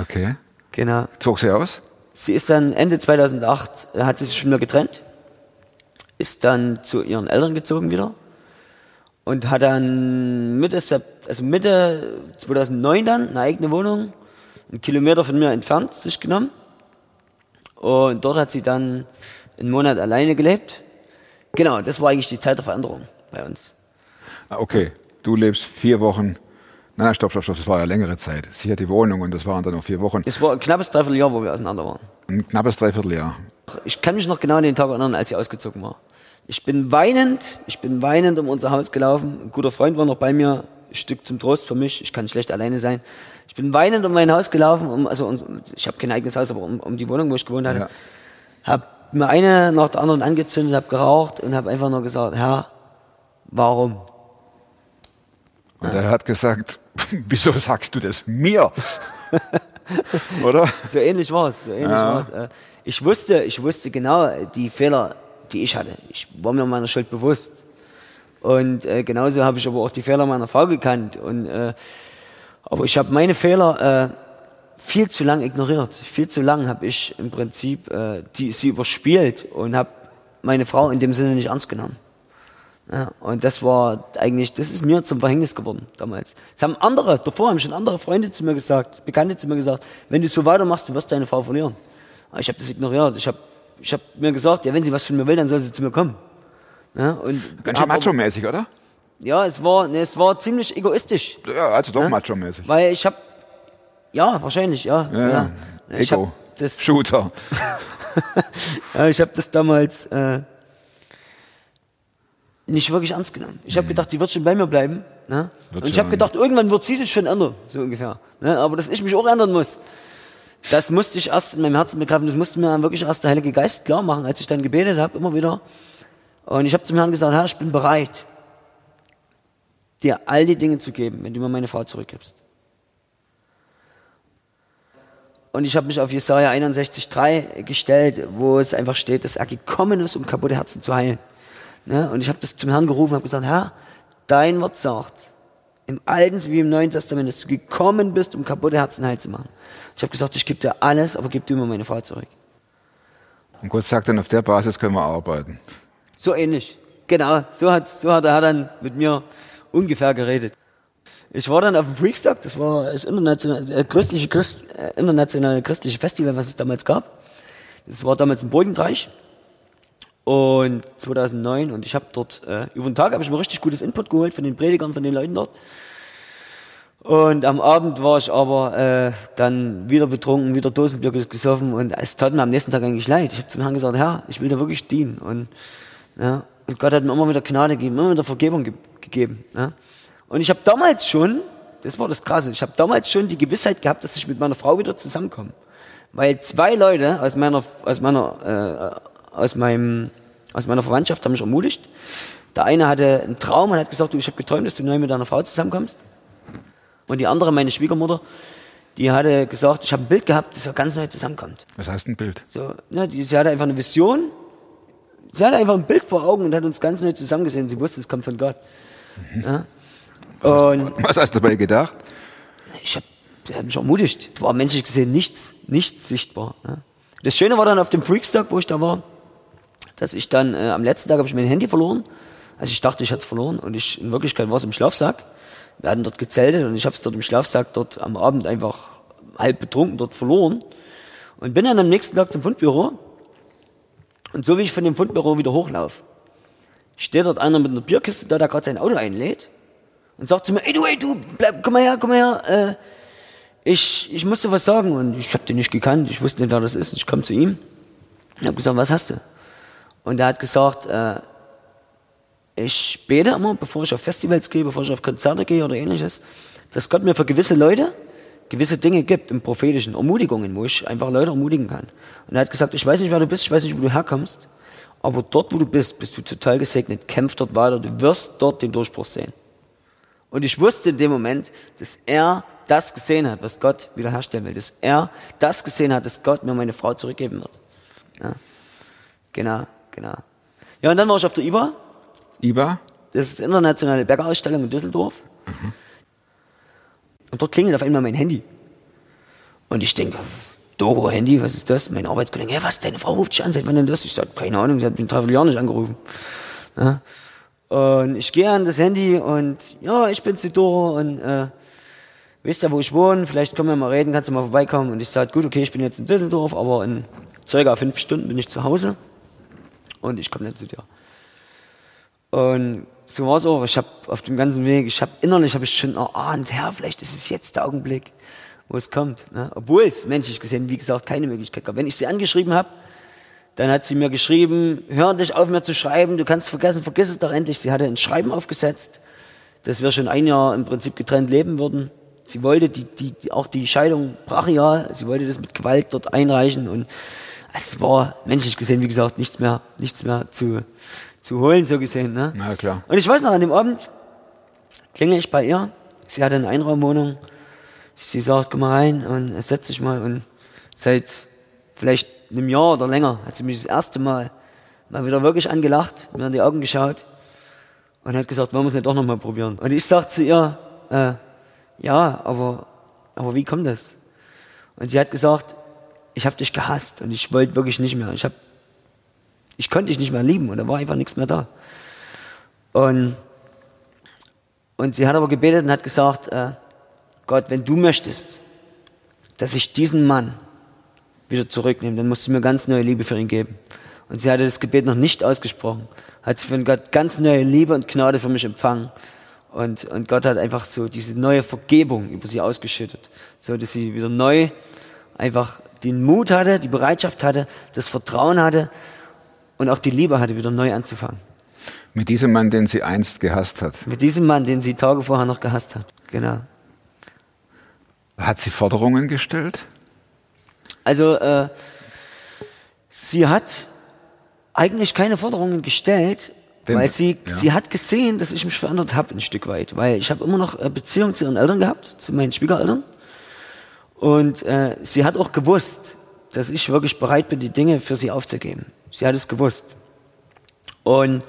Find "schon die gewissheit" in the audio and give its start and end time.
193.10-193.82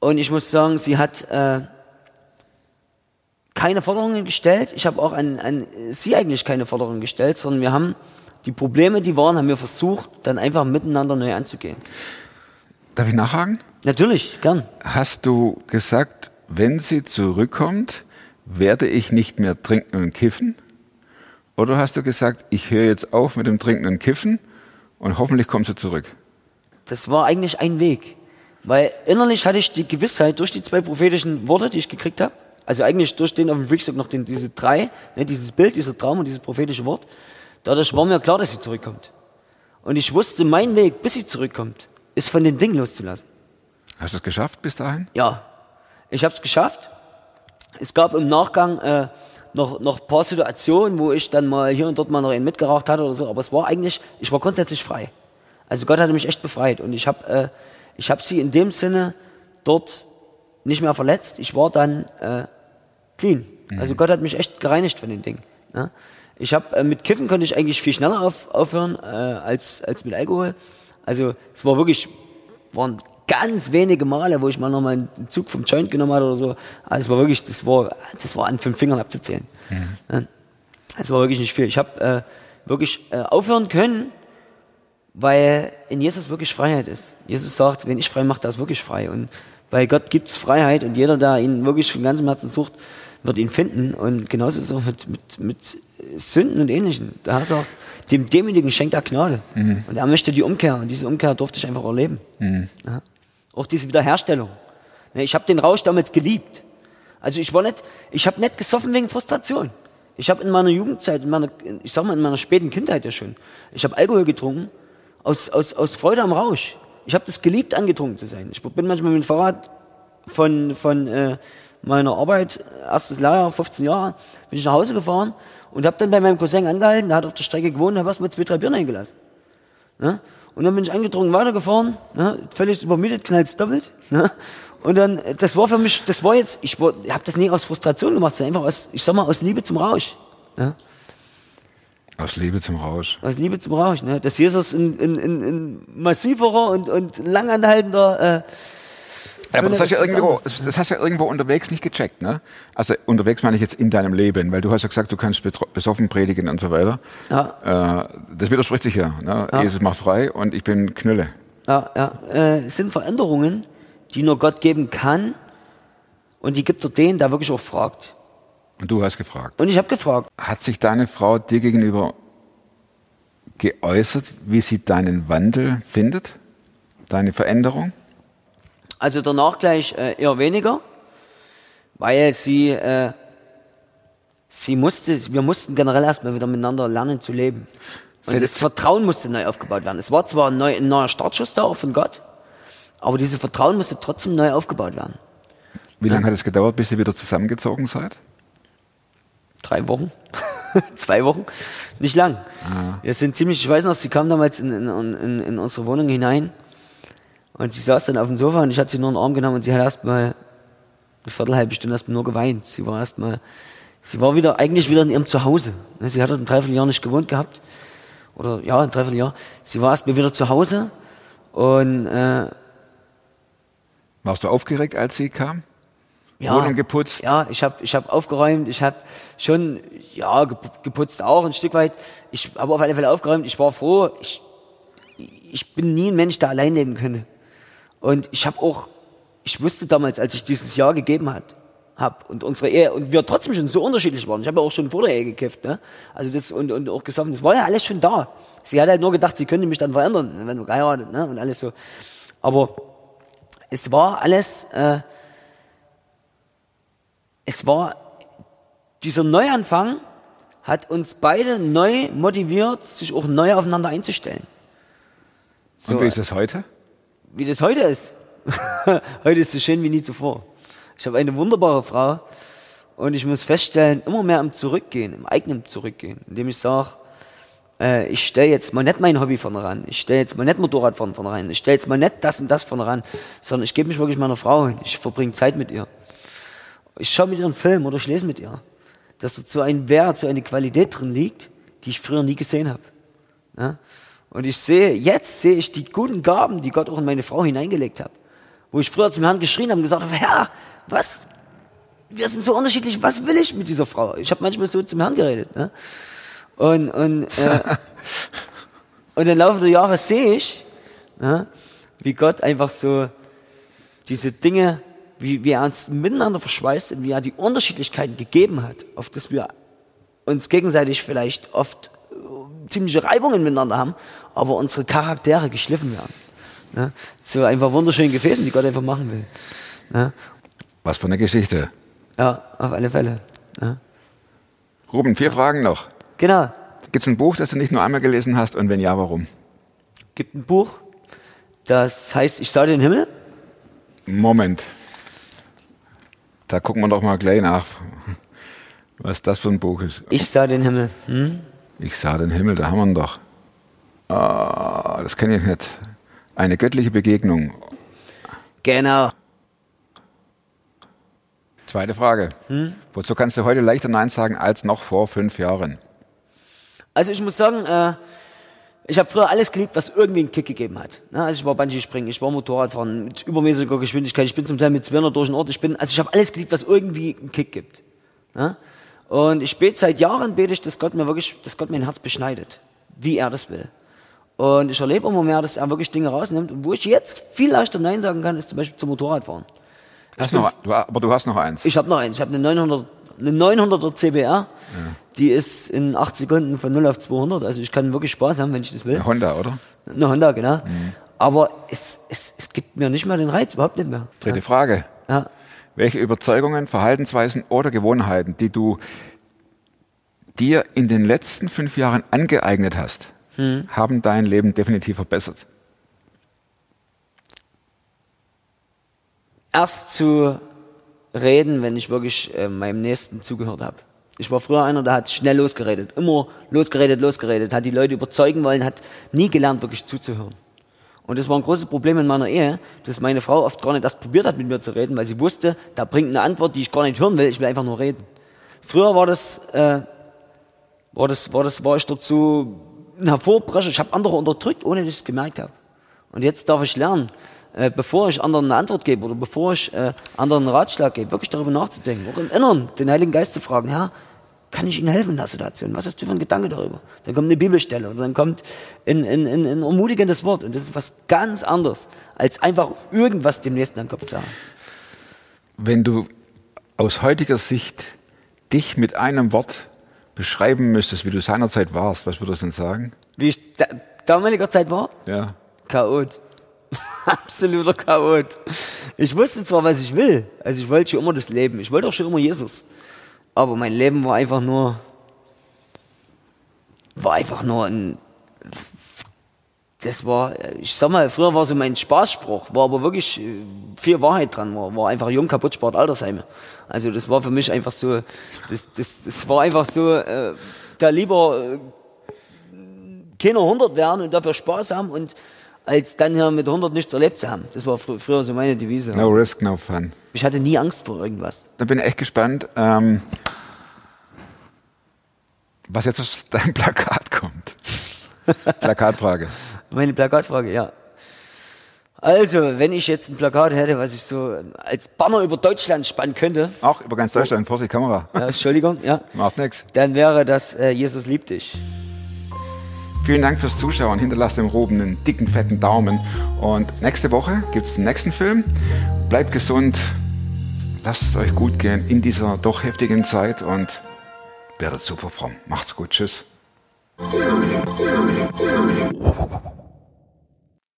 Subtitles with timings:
[0.00, 1.62] und ich muss sagen, sie hat äh,
[3.54, 4.74] keine Forderungen gestellt.
[4.76, 7.94] Ich habe auch an, an sie eigentlich keine Forderungen gestellt, sondern wir haben
[8.44, 11.78] die Probleme, die waren, haben wir versucht, dann einfach miteinander neu anzugehen.
[12.94, 13.60] Darf ich nachhaken?
[13.82, 14.68] Natürlich, gern.
[14.84, 18.04] Hast du gesagt, wenn sie zurückkommt,
[18.48, 20.56] werde ich nicht mehr trinken und kiffen?
[21.56, 24.38] Oder hast du gesagt, ich höre jetzt auf mit dem Trinken und Kiffen
[24.98, 26.04] und hoffentlich kommt sie zurück?
[26.86, 28.16] Das war eigentlich ein Weg.
[28.64, 32.32] Weil innerlich hatte ich die Gewissheit durch die zwei prophetischen Worte, die ich gekriegt habe,
[32.64, 35.96] also eigentlich durch den auf dem Freakstock noch den, diese drei, ne, dieses Bild, dieser
[35.96, 37.06] Traum und dieses prophetische Wort,
[37.64, 39.12] dadurch war mir klar, dass sie zurückkommt.
[39.82, 43.28] Und ich wusste, mein Weg, bis sie zurückkommt, ist von den Dingen loszulassen.
[43.98, 45.08] Hast du es geschafft bis dahin?
[45.14, 45.44] Ja,
[46.10, 46.90] ich habe es geschafft.
[47.80, 49.08] Es gab im Nachgang äh,
[49.52, 52.88] noch noch paar Situationen, wo ich dann mal hier und dort mal noch einen mitgeraucht
[52.88, 55.10] hatte oder so, aber es war eigentlich, ich war grundsätzlich frei.
[55.68, 57.48] Also Gott hatte mich echt befreit und ich habe äh,
[57.96, 59.14] ich habe sie in dem Sinne
[59.64, 60.04] dort
[60.64, 61.38] nicht mehr verletzt.
[61.38, 62.44] Ich war dann äh,
[63.16, 63.44] clean.
[63.78, 65.42] Also Gott hat mich echt gereinigt von den Dingen.
[65.74, 65.90] Ne?
[66.38, 70.04] Ich habe äh, mit Kiffen konnte ich eigentlich viel schneller auf, aufhören äh, als als
[70.04, 70.54] mit Alkohol.
[71.04, 72.08] Also es war wirklich
[72.72, 76.36] waren ganz wenige Male, wo ich mal nochmal einen Zug vom Joint genommen hatte oder
[76.36, 76.56] so.
[76.84, 79.44] Also es war wirklich, das war, das war an fünf Fingern abzuzählen.
[80.10, 80.22] Ja.
[80.98, 81.66] Es war wirklich nicht viel.
[81.66, 84.06] Ich habe äh, wirklich äh, aufhören können,
[85.14, 87.14] weil in Jesus wirklich Freiheit ist.
[87.26, 89.10] Jesus sagt, wenn ich frei mache, da ist wirklich frei.
[89.10, 89.28] Und
[89.70, 92.72] bei Gott gibt's Freiheit und jeder, der ihn wirklich von ganzem Herzen sucht,
[93.22, 93.94] wird ihn finden.
[93.94, 95.76] Und genauso ist es auch mit, mit, mit
[96.16, 97.12] Sünden und Ähnlichem.
[97.24, 97.64] Da hast du auch
[98.10, 99.40] dem Demütigen schenkt er Gnade.
[99.86, 100.76] Und er möchte die Umkehr.
[100.76, 102.18] Und diese Umkehr durfte ich einfach erleben.
[102.86, 103.02] Ja.
[103.58, 104.50] Auch diese Wiederherstellung.
[105.14, 106.62] Ne, Ich habe den Rausch damals geliebt.
[107.20, 109.70] Also ich war nicht, ich habe nicht gesoffen wegen Frustration.
[110.16, 111.50] Ich habe in meiner Jugendzeit, in meiner,
[111.82, 113.34] ich sag mal in meiner späten Kindheit ja schon,
[113.72, 114.70] ich habe Alkohol getrunken
[115.24, 116.76] aus, aus, aus Freude am Rausch.
[117.06, 118.48] Ich habe das geliebt, angetrunken zu sein.
[118.52, 119.70] Ich bin manchmal mit dem Fahrrad
[120.28, 121.38] von, von äh,
[121.82, 124.14] meiner Arbeit, erstes Lehrjahr, 15 Jahre,
[124.50, 125.34] bin ich nach Hause gefahren
[125.72, 128.20] und habe dann bei meinem Cousin angehalten, der hat auf der Strecke gewohnt, da was
[128.20, 129.16] mir zwei, drei Bier eingelassen.
[129.98, 130.20] Ne?
[130.58, 132.40] Und dann bin ich angetrunken weitergefahren, ne?
[132.52, 133.92] völlig übermietet, knallt's doppelt.
[134.10, 134.28] Ne?
[134.82, 137.48] Und dann, äh, das war für mich, das war jetzt, ich, war- habe das nie
[137.48, 140.16] aus Frustration gemacht, sondern einfach aus, ich sag mal, aus Liebe zum Rausch.
[140.56, 140.74] Ne?
[142.16, 143.20] Aus Liebe zum Rausch.
[143.22, 144.02] Aus Liebe zum Rausch.
[144.02, 144.18] Ne?
[144.20, 148.44] Dass Jesus ein, ein, ein, ein massiverer und, und langanhaltender
[149.52, 152.40] Ja, aber das hast, ja irgendwo, das hast du ja irgendwo unterwegs nicht gecheckt, ne?
[152.74, 155.42] Also unterwegs meine ich jetzt in deinem Leben, weil du hast ja gesagt, du kannst
[155.72, 157.00] besoffen predigen und so weiter.
[157.30, 158.04] Ja.
[158.04, 159.14] Äh, das widerspricht sich ja.
[159.22, 159.48] Ne?
[159.62, 161.28] Jesus macht frei und ich bin Knülle.
[161.66, 162.12] Ja, ja.
[162.30, 163.66] Äh, es sind Veränderungen,
[164.14, 165.34] die nur Gott geben kann.
[166.40, 168.14] Und die gibt er den, der wirklich auch fragt.
[168.80, 169.60] Und du hast gefragt.
[169.60, 170.30] Und ich habe gefragt.
[170.40, 172.14] Hat sich deine Frau dir gegenüber
[173.58, 176.30] geäußert, wie sie deinen Wandel findet?
[177.08, 177.92] Deine Veränderung?
[178.98, 180.80] Also danach gleich äh, eher weniger,
[181.94, 183.12] weil sie, äh,
[184.48, 187.66] sie musste, wir mussten generell erstmal wieder miteinander lernen zu leben.
[188.26, 189.98] Und das Vertrauen musste neu aufgebaut werden.
[189.98, 192.22] Es war zwar ein, neu, ein neuer Startschuss da auch von Gott,
[193.00, 195.14] aber dieses Vertrauen musste trotzdem neu aufgebaut werden.
[196.00, 198.16] Wie lange hat es gedauert, bis ihr wieder zusammengezogen seid?
[199.68, 200.10] drei Wochen,
[200.94, 201.44] zwei Wochen,
[201.98, 202.38] nicht lang.
[203.02, 206.08] Wir sind ziemlich, ich weiß noch, sie kam damals in, in, in, in unsere Wohnung
[206.08, 206.50] hinein
[207.54, 209.34] und sie saß dann auf dem Sofa und ich hatte sie nur in den Arm
[209.34, 210.34] genommen und sie hat erstmal
[211.24, 212.66] eine Viertelhalbe Stunde erstmal nur geweint.
[212.66, 213.40] Sie war erstmal,
[214.02, 215.72] sie war wieder, eigentlich wieder in ihrem Zuhause.
[216.00, 217.60] Ne, Sie hat dort ein Dreivierteljahr nicht gewohnt gehabt.
[218.36, 219.34] Oder ja, ein Dreivierteljahr.
[219.64, 220.90] Sie war erstmal wieder zu Hause
[221.52, 222.46] und äh,
[224.22, 225.62] Warst du aufgeregt, als sie kam?
[226.38, 227.22] ja, Wohnung geputzt?
[227.22, 228.96] Ja, ich habe ich hab aufgeräumt, ich habe
[229.38, 229.80] schon,
[230.14, 231.92] ja, gep- geputzt auch ein Stück weit.
[232.30, 234.10] Ich habe auf alle Fälle aufgeräumt, ich war froh.
[234.20, 234.40] Ich,
[235.50, 237.24] ich bin nie ein Mensch, der allein leben könnte.
[238.00, 238.88] Und ich habe auch,
[239.44, 241.56] ich wusste damals, als ich dieses Jahr gegeben hat,
[241.96, 244.40] hab und unsere Ehe und wir trotzdem schon so unterschiedlich waren.
[244.40, 245.80] Ich habe ja auch schon vor der Ehe gekifft, ne?
[246.14, 248.28] Also das und, und auch gesoffen, das war ja alles schon da.
[248.62, 251.26] Sie hat halt nur gedacht, sie könnte mich dann verändern, wenn wir geheiratet, ne?
[251.26, 251.72] Und alles so.
[252.40, 252.76] Aber
[253.68, 255.00] es war alles, äh,
[257.44, 257.96] es war
[259.02, 260.00] dieser Neuanfang
[260.62, 264.46] hat uns beide neu motiviert, sich auch neu aufeinander einzustellen.
[265.76, 266.64] So, Und wie ist das heute?
[267.34, 268.14] Wie das heute ist.
[269.24, 270.44] heute ist so schön wie nie zuvor.
[270.96, 272.20] Ich habe eine wunderbare Frau
[272.96, 276.88] und ich muss feststellen, immer mehr im Zurückgehen, im eigenen Zurückgehen, indem ich sage,
[277.80, 280.58] äh, ich stelle jetzt mal nicht mein Hobby vorne ran, ich stelle jetzt mal nicht
[280.58, 283.02] Motorrad vorne rein, ich stelle jetzt mal nicht das und das vorne ran,
[283.40, 285.86] sondern ich gebe mich wirklich meiner Frau hin, ich verbringe Zeit mit ihr.
[286.98, 288.60] Ich schaue mit ihr einen Film oder ich lese mit ihr.
[289.20, 291.48] Dass so ein Wert, so eine Qualität drin liegt,
[291.84, 292.82] die ich früher nie gesehen habe.
[293.56, 293.78] Ja?
[294.30, 297.44] Und ich sehe, jetzt sehe ich die guten Gaben, die Gott auch in meine Frau
[297.44, 298.10] hineingelegt hat.
[298.70, 300.50] Wo ich früher zum Herrn geschrien habe und gesagt habe, Herr,
[300.86, 301.22] was?
[302.10, 304.16] Wir sind so unterschiedlich, was will ich mit dieser Frau?
[304.16, 305.54] Ich habe manchmal so zum Herrn geredet.
[305.56, 305.70] Ne?
[306.56, 307.60] Und, und, äh,
[309.14, 310.64] und im Laufe der Jahre sehe ich,
[311.20, 311.46] ja,
[312.00, 313.08] wie Gott einfach so
[314.08, 314.80] diese Dinge,
[315.18, 319.30] wie, wie er uns miteinander verschweißt und wie er die Unterschiedlichkeiten gegeben hat, auf das
[319.30, 319.48] wir
[320.24, 321.90] uns gegenseitig vielleicht oft
[322.68, 323.94] ziemliche Reibungen miteinander haben,
[324.34, 326.12] aber unsere Charaktere geschliffen werden.
[326.72, 326.92] Ne?
[327.22, 329.24] Zu einfach wunderschönen Gefäßen, die Gott einfach machen will.
[329.90, 330.12] Ne?
[330.84, 331.68] Was für eine Geschichte.
[332.18, 333.20] Ja, auf alle Fälle.
[333.60, 333.78] Ne?
[334.92, 335.88] Ruben, vier Fragen noch.
[336.16, 336.52] Genau.
[336.92, 339.26] Gibt es ein Buch, das du nicht nur einmal gelesen hast und wenn ja, warum?
[340.14, 340.70] Gibt ein Buch,
[341.66, 343.06] das heißt Ich sah den Himmel.
[344.06, 344.64] Moment.
[346.46, 347.66] Da gucken wir doch mal gleich nach,
[348.98, 350.02] was das für ein Buch ist.
[350.08, 350.88] Ich sah den Himmel.
[351.06, 351.40] Hm?
[351.78, 353.18] Ich sah den Himmel, da haben wir ihn doch.
[354.08, 355.64] Ah, das kenne ich nicht.
[356.34, 357.52] Eine göttliche Begegnung.
[358.62, 359.10] Genau.
[361.66, 362.30] Zweite Frage.
[362.92, 365.78] Wozu kannst du heute leichter Nein sagen als noch vor fünf Jahren?
[366.94, 367.92] Also ich muss sagen, äh,
[368.88, 371.02] ich habe früher alles geliebt, was irgendwie einen Kick gegeben hat.
[371.10, 371.22] Ne?
[371.22, 374.84] Also ich war Bungee-Springen, ich war Motorradfahren mit übermäßiger Geschwindigkeit, ich bin zum Teil mit
[374.84, 377.52] 200 durch den Ort, ich bin, also ich habe alles geliebt, was irgendwie einen Kick
[377.52, 377.82] gibt.
[378.34, 378.56] Ne?
[379.08, 381.98] Und ich bete seit Jahren, bete ich, dass Gott mir wirklich, dass Gott mein Herz
[381.98, 382.60] beschneidet,
[382.96, 383.68] wie er das will.
[384.36, 386.52] Und ich erlebe immer mehr, dass er wirklich Dinge rausnimmt.
[386.52, 389.44] Und wo ich jetzt viel leichter Nein sagen kann, ist zum Beispiel zum Motorradfahren.
[390.18, 391.64] Hast noch, du, aber du hast noch eins.
[391.64, 392.16] Ich habe noch eins.
[392.16, 392.86] Ich habe eine 900,
[393.18, 394.46] eine 900er CBR.
[395.16, 397.44] Die ist in 8 Sekunden von 0 auf 200.
[397.44, 398.96] Also ich kann wirklich Spaß haben, wenn ich das will.
[398.96, 399.58] Eine Honda, oder?
[399.86, 400.60] Eine Honda, genau.
[401.18, 404.06] Aber es, es, es gibt mir nicht mehr den Reiz, überhaupt nicht mehr.
[404.20, 404.84] Dritte Frage.
[405.08, 405.26] Ja.
[405.78, 408.78] Welche Überzeugungen, Verhaltensweisen oder Gewohnheiten, die du
[410.36, 413.10] dir in den letzten fünf Jahren angeeignet hast,
[413.68, 415.46] haben dein Leben definitiv verbessert?
[419.52, 420.40] Erst zu
[421.14, 423.76] reden, wenn ich wirklich äh, meinem Nächsten zugehört habe.
[424.18, 425.92] Ich war früher einer, der hat schnell losgeredet.
[425.96, 427.52] Immer losgeredet, losgeredet.
[427.52, 430.34] Hat die Leute überzeugen wollen, hat nie gelernt, wirklich zuzuhören.
[431.08, 433.82] Und das war ein großes Problem in meiner Ehe, dass meine Frau oft gar nicht
[433.82, 436.60] erst probiert hat, mit mir zu reden, weil sie wusste, da bringt eine Antwort, die
[436.60, 438.04] ich gar nicht hören will, ich will einfach nur reden.
[438.60, 439.80] Früher war das, äh,
[440.92, 443.70] war das, war das, war ich ein Hervorbrecher.
[443.70, 445.50] Ich habe andere unterdrückt, ohne dass ich es gemerkt habe.
[446.12, 447.06] Und jetzt darf ich lernen,
[447.54, 451.10] äh, bevor ich anderen eine Antwort gebe oder bevor ich äh, anderen einen Ratschlag gebe,
[451.10, 453.92] wirklich darüber nachzudenken, auch im Inneren den Heiligen Geist zu fragen, Herr,
[454.50, 455.76] kann ich Ihnen helfen in der Situation?
[455.76, 456.80] Was hast du für einen Gedanke darüber?
[457.04, 458.42] Dann kommt eine Bibelstelle oder dann kommt
[458.86, 463.40] ein, ein, ein, ein ermutigendes Wort und das ist was ganz anderes, als einfach irgendwas
[463.42, 464.26] dem Nächsten an den Kopf zu haben.
[465.56, 466.06] Wenn du
[466.76, 467.84] aus heutiger Sicht
[468.52, 469.66] dich mit einem Wort
[470.14, 472.92] beschreiben müsstest, wie du seinerzeit warst, was würdest du denn sagen?
[473.16, 473.66] Wie ich da,
[474.06, 475.34] damaliger Zeit war, Ja.
[475.68, 476.18] Chaot.
[477.04, 478.38] Absoluter Chaot.
[478.96, 480.26] Ich wusste zwar, was ich will.
[480.42, 481.60] Also ich wollte schon immer das Leben.
[481.60, 482.64] Ich wollte auch schon immer Jesus.
[483.38, 484.80] Aber mein Leben war einfach nur,
[486.96, 487.96] war einfach nur ein,
[489.80, 493.44] das war, ich sag mal, früher war so mein Spaßspruch, war aber wirklich äh,
[493.76, 496.24] viel Wahrheit dran, war, war einfach jung, kaputt, Sport, Altersheime.
[496.68, 498.00] Also das war für mich einfach so,
[498.50, 500.34] das, das, das war einfach so, äh,
[500.78, 501.58] da lieber äh,
[503.20, 505.14] keine 100 werden und dafür Spaß haben und
[505.68, 507.44] als dann hier mit 100 nichts erlebt zu haben.
[507.52, 508.94] Das war fr früher so meine Devise.
[508.96, 509.92] No risk, no fun.
[510.14, 511.44] Ich hatte nie Angst vor irgendwas.
[511.58, 513.02] Da bin ich echt gespannt, ähm,
[515.68, 517.54] was jetzt aus deinem Plakat kommt.
[518.60, 519.28] Plakatfrage.
[519.70, 520.72] Meine Plakatfrage, ja.
[522.00, 526.14] Also, wenn ich jetzt ein Plakat hätte, was ich so als Banner über Deutschland spannen
[526.14, 528.08] könnte, Auch über ganz Deutschland, vor die Kamera.
[528.14, 529.64] ja, Entschuldigung, ja, Macht nix.
[529.72, 531.58] dann wäre das äh, Jesus liebt dich.
[533.08, 533.98] Vielen Dank fürs Zuschauen.
[533.98, 535.98] Hinterlasst dem Ruben einen dicken, fetten Daumen.
[536.42, 538.44] Und nächste Woche gibt es den nächsten Film.
[539.08, 539.78] Bleibt gesund.
[540.84, 543.80] Lasst es euch gut gehen in dieser doch heftigen Zeit und
[544.58, 545.34] werdet super fromm.
[545.46, 545.88] Macht's gut.
[545.88, 546.26] Tschüss.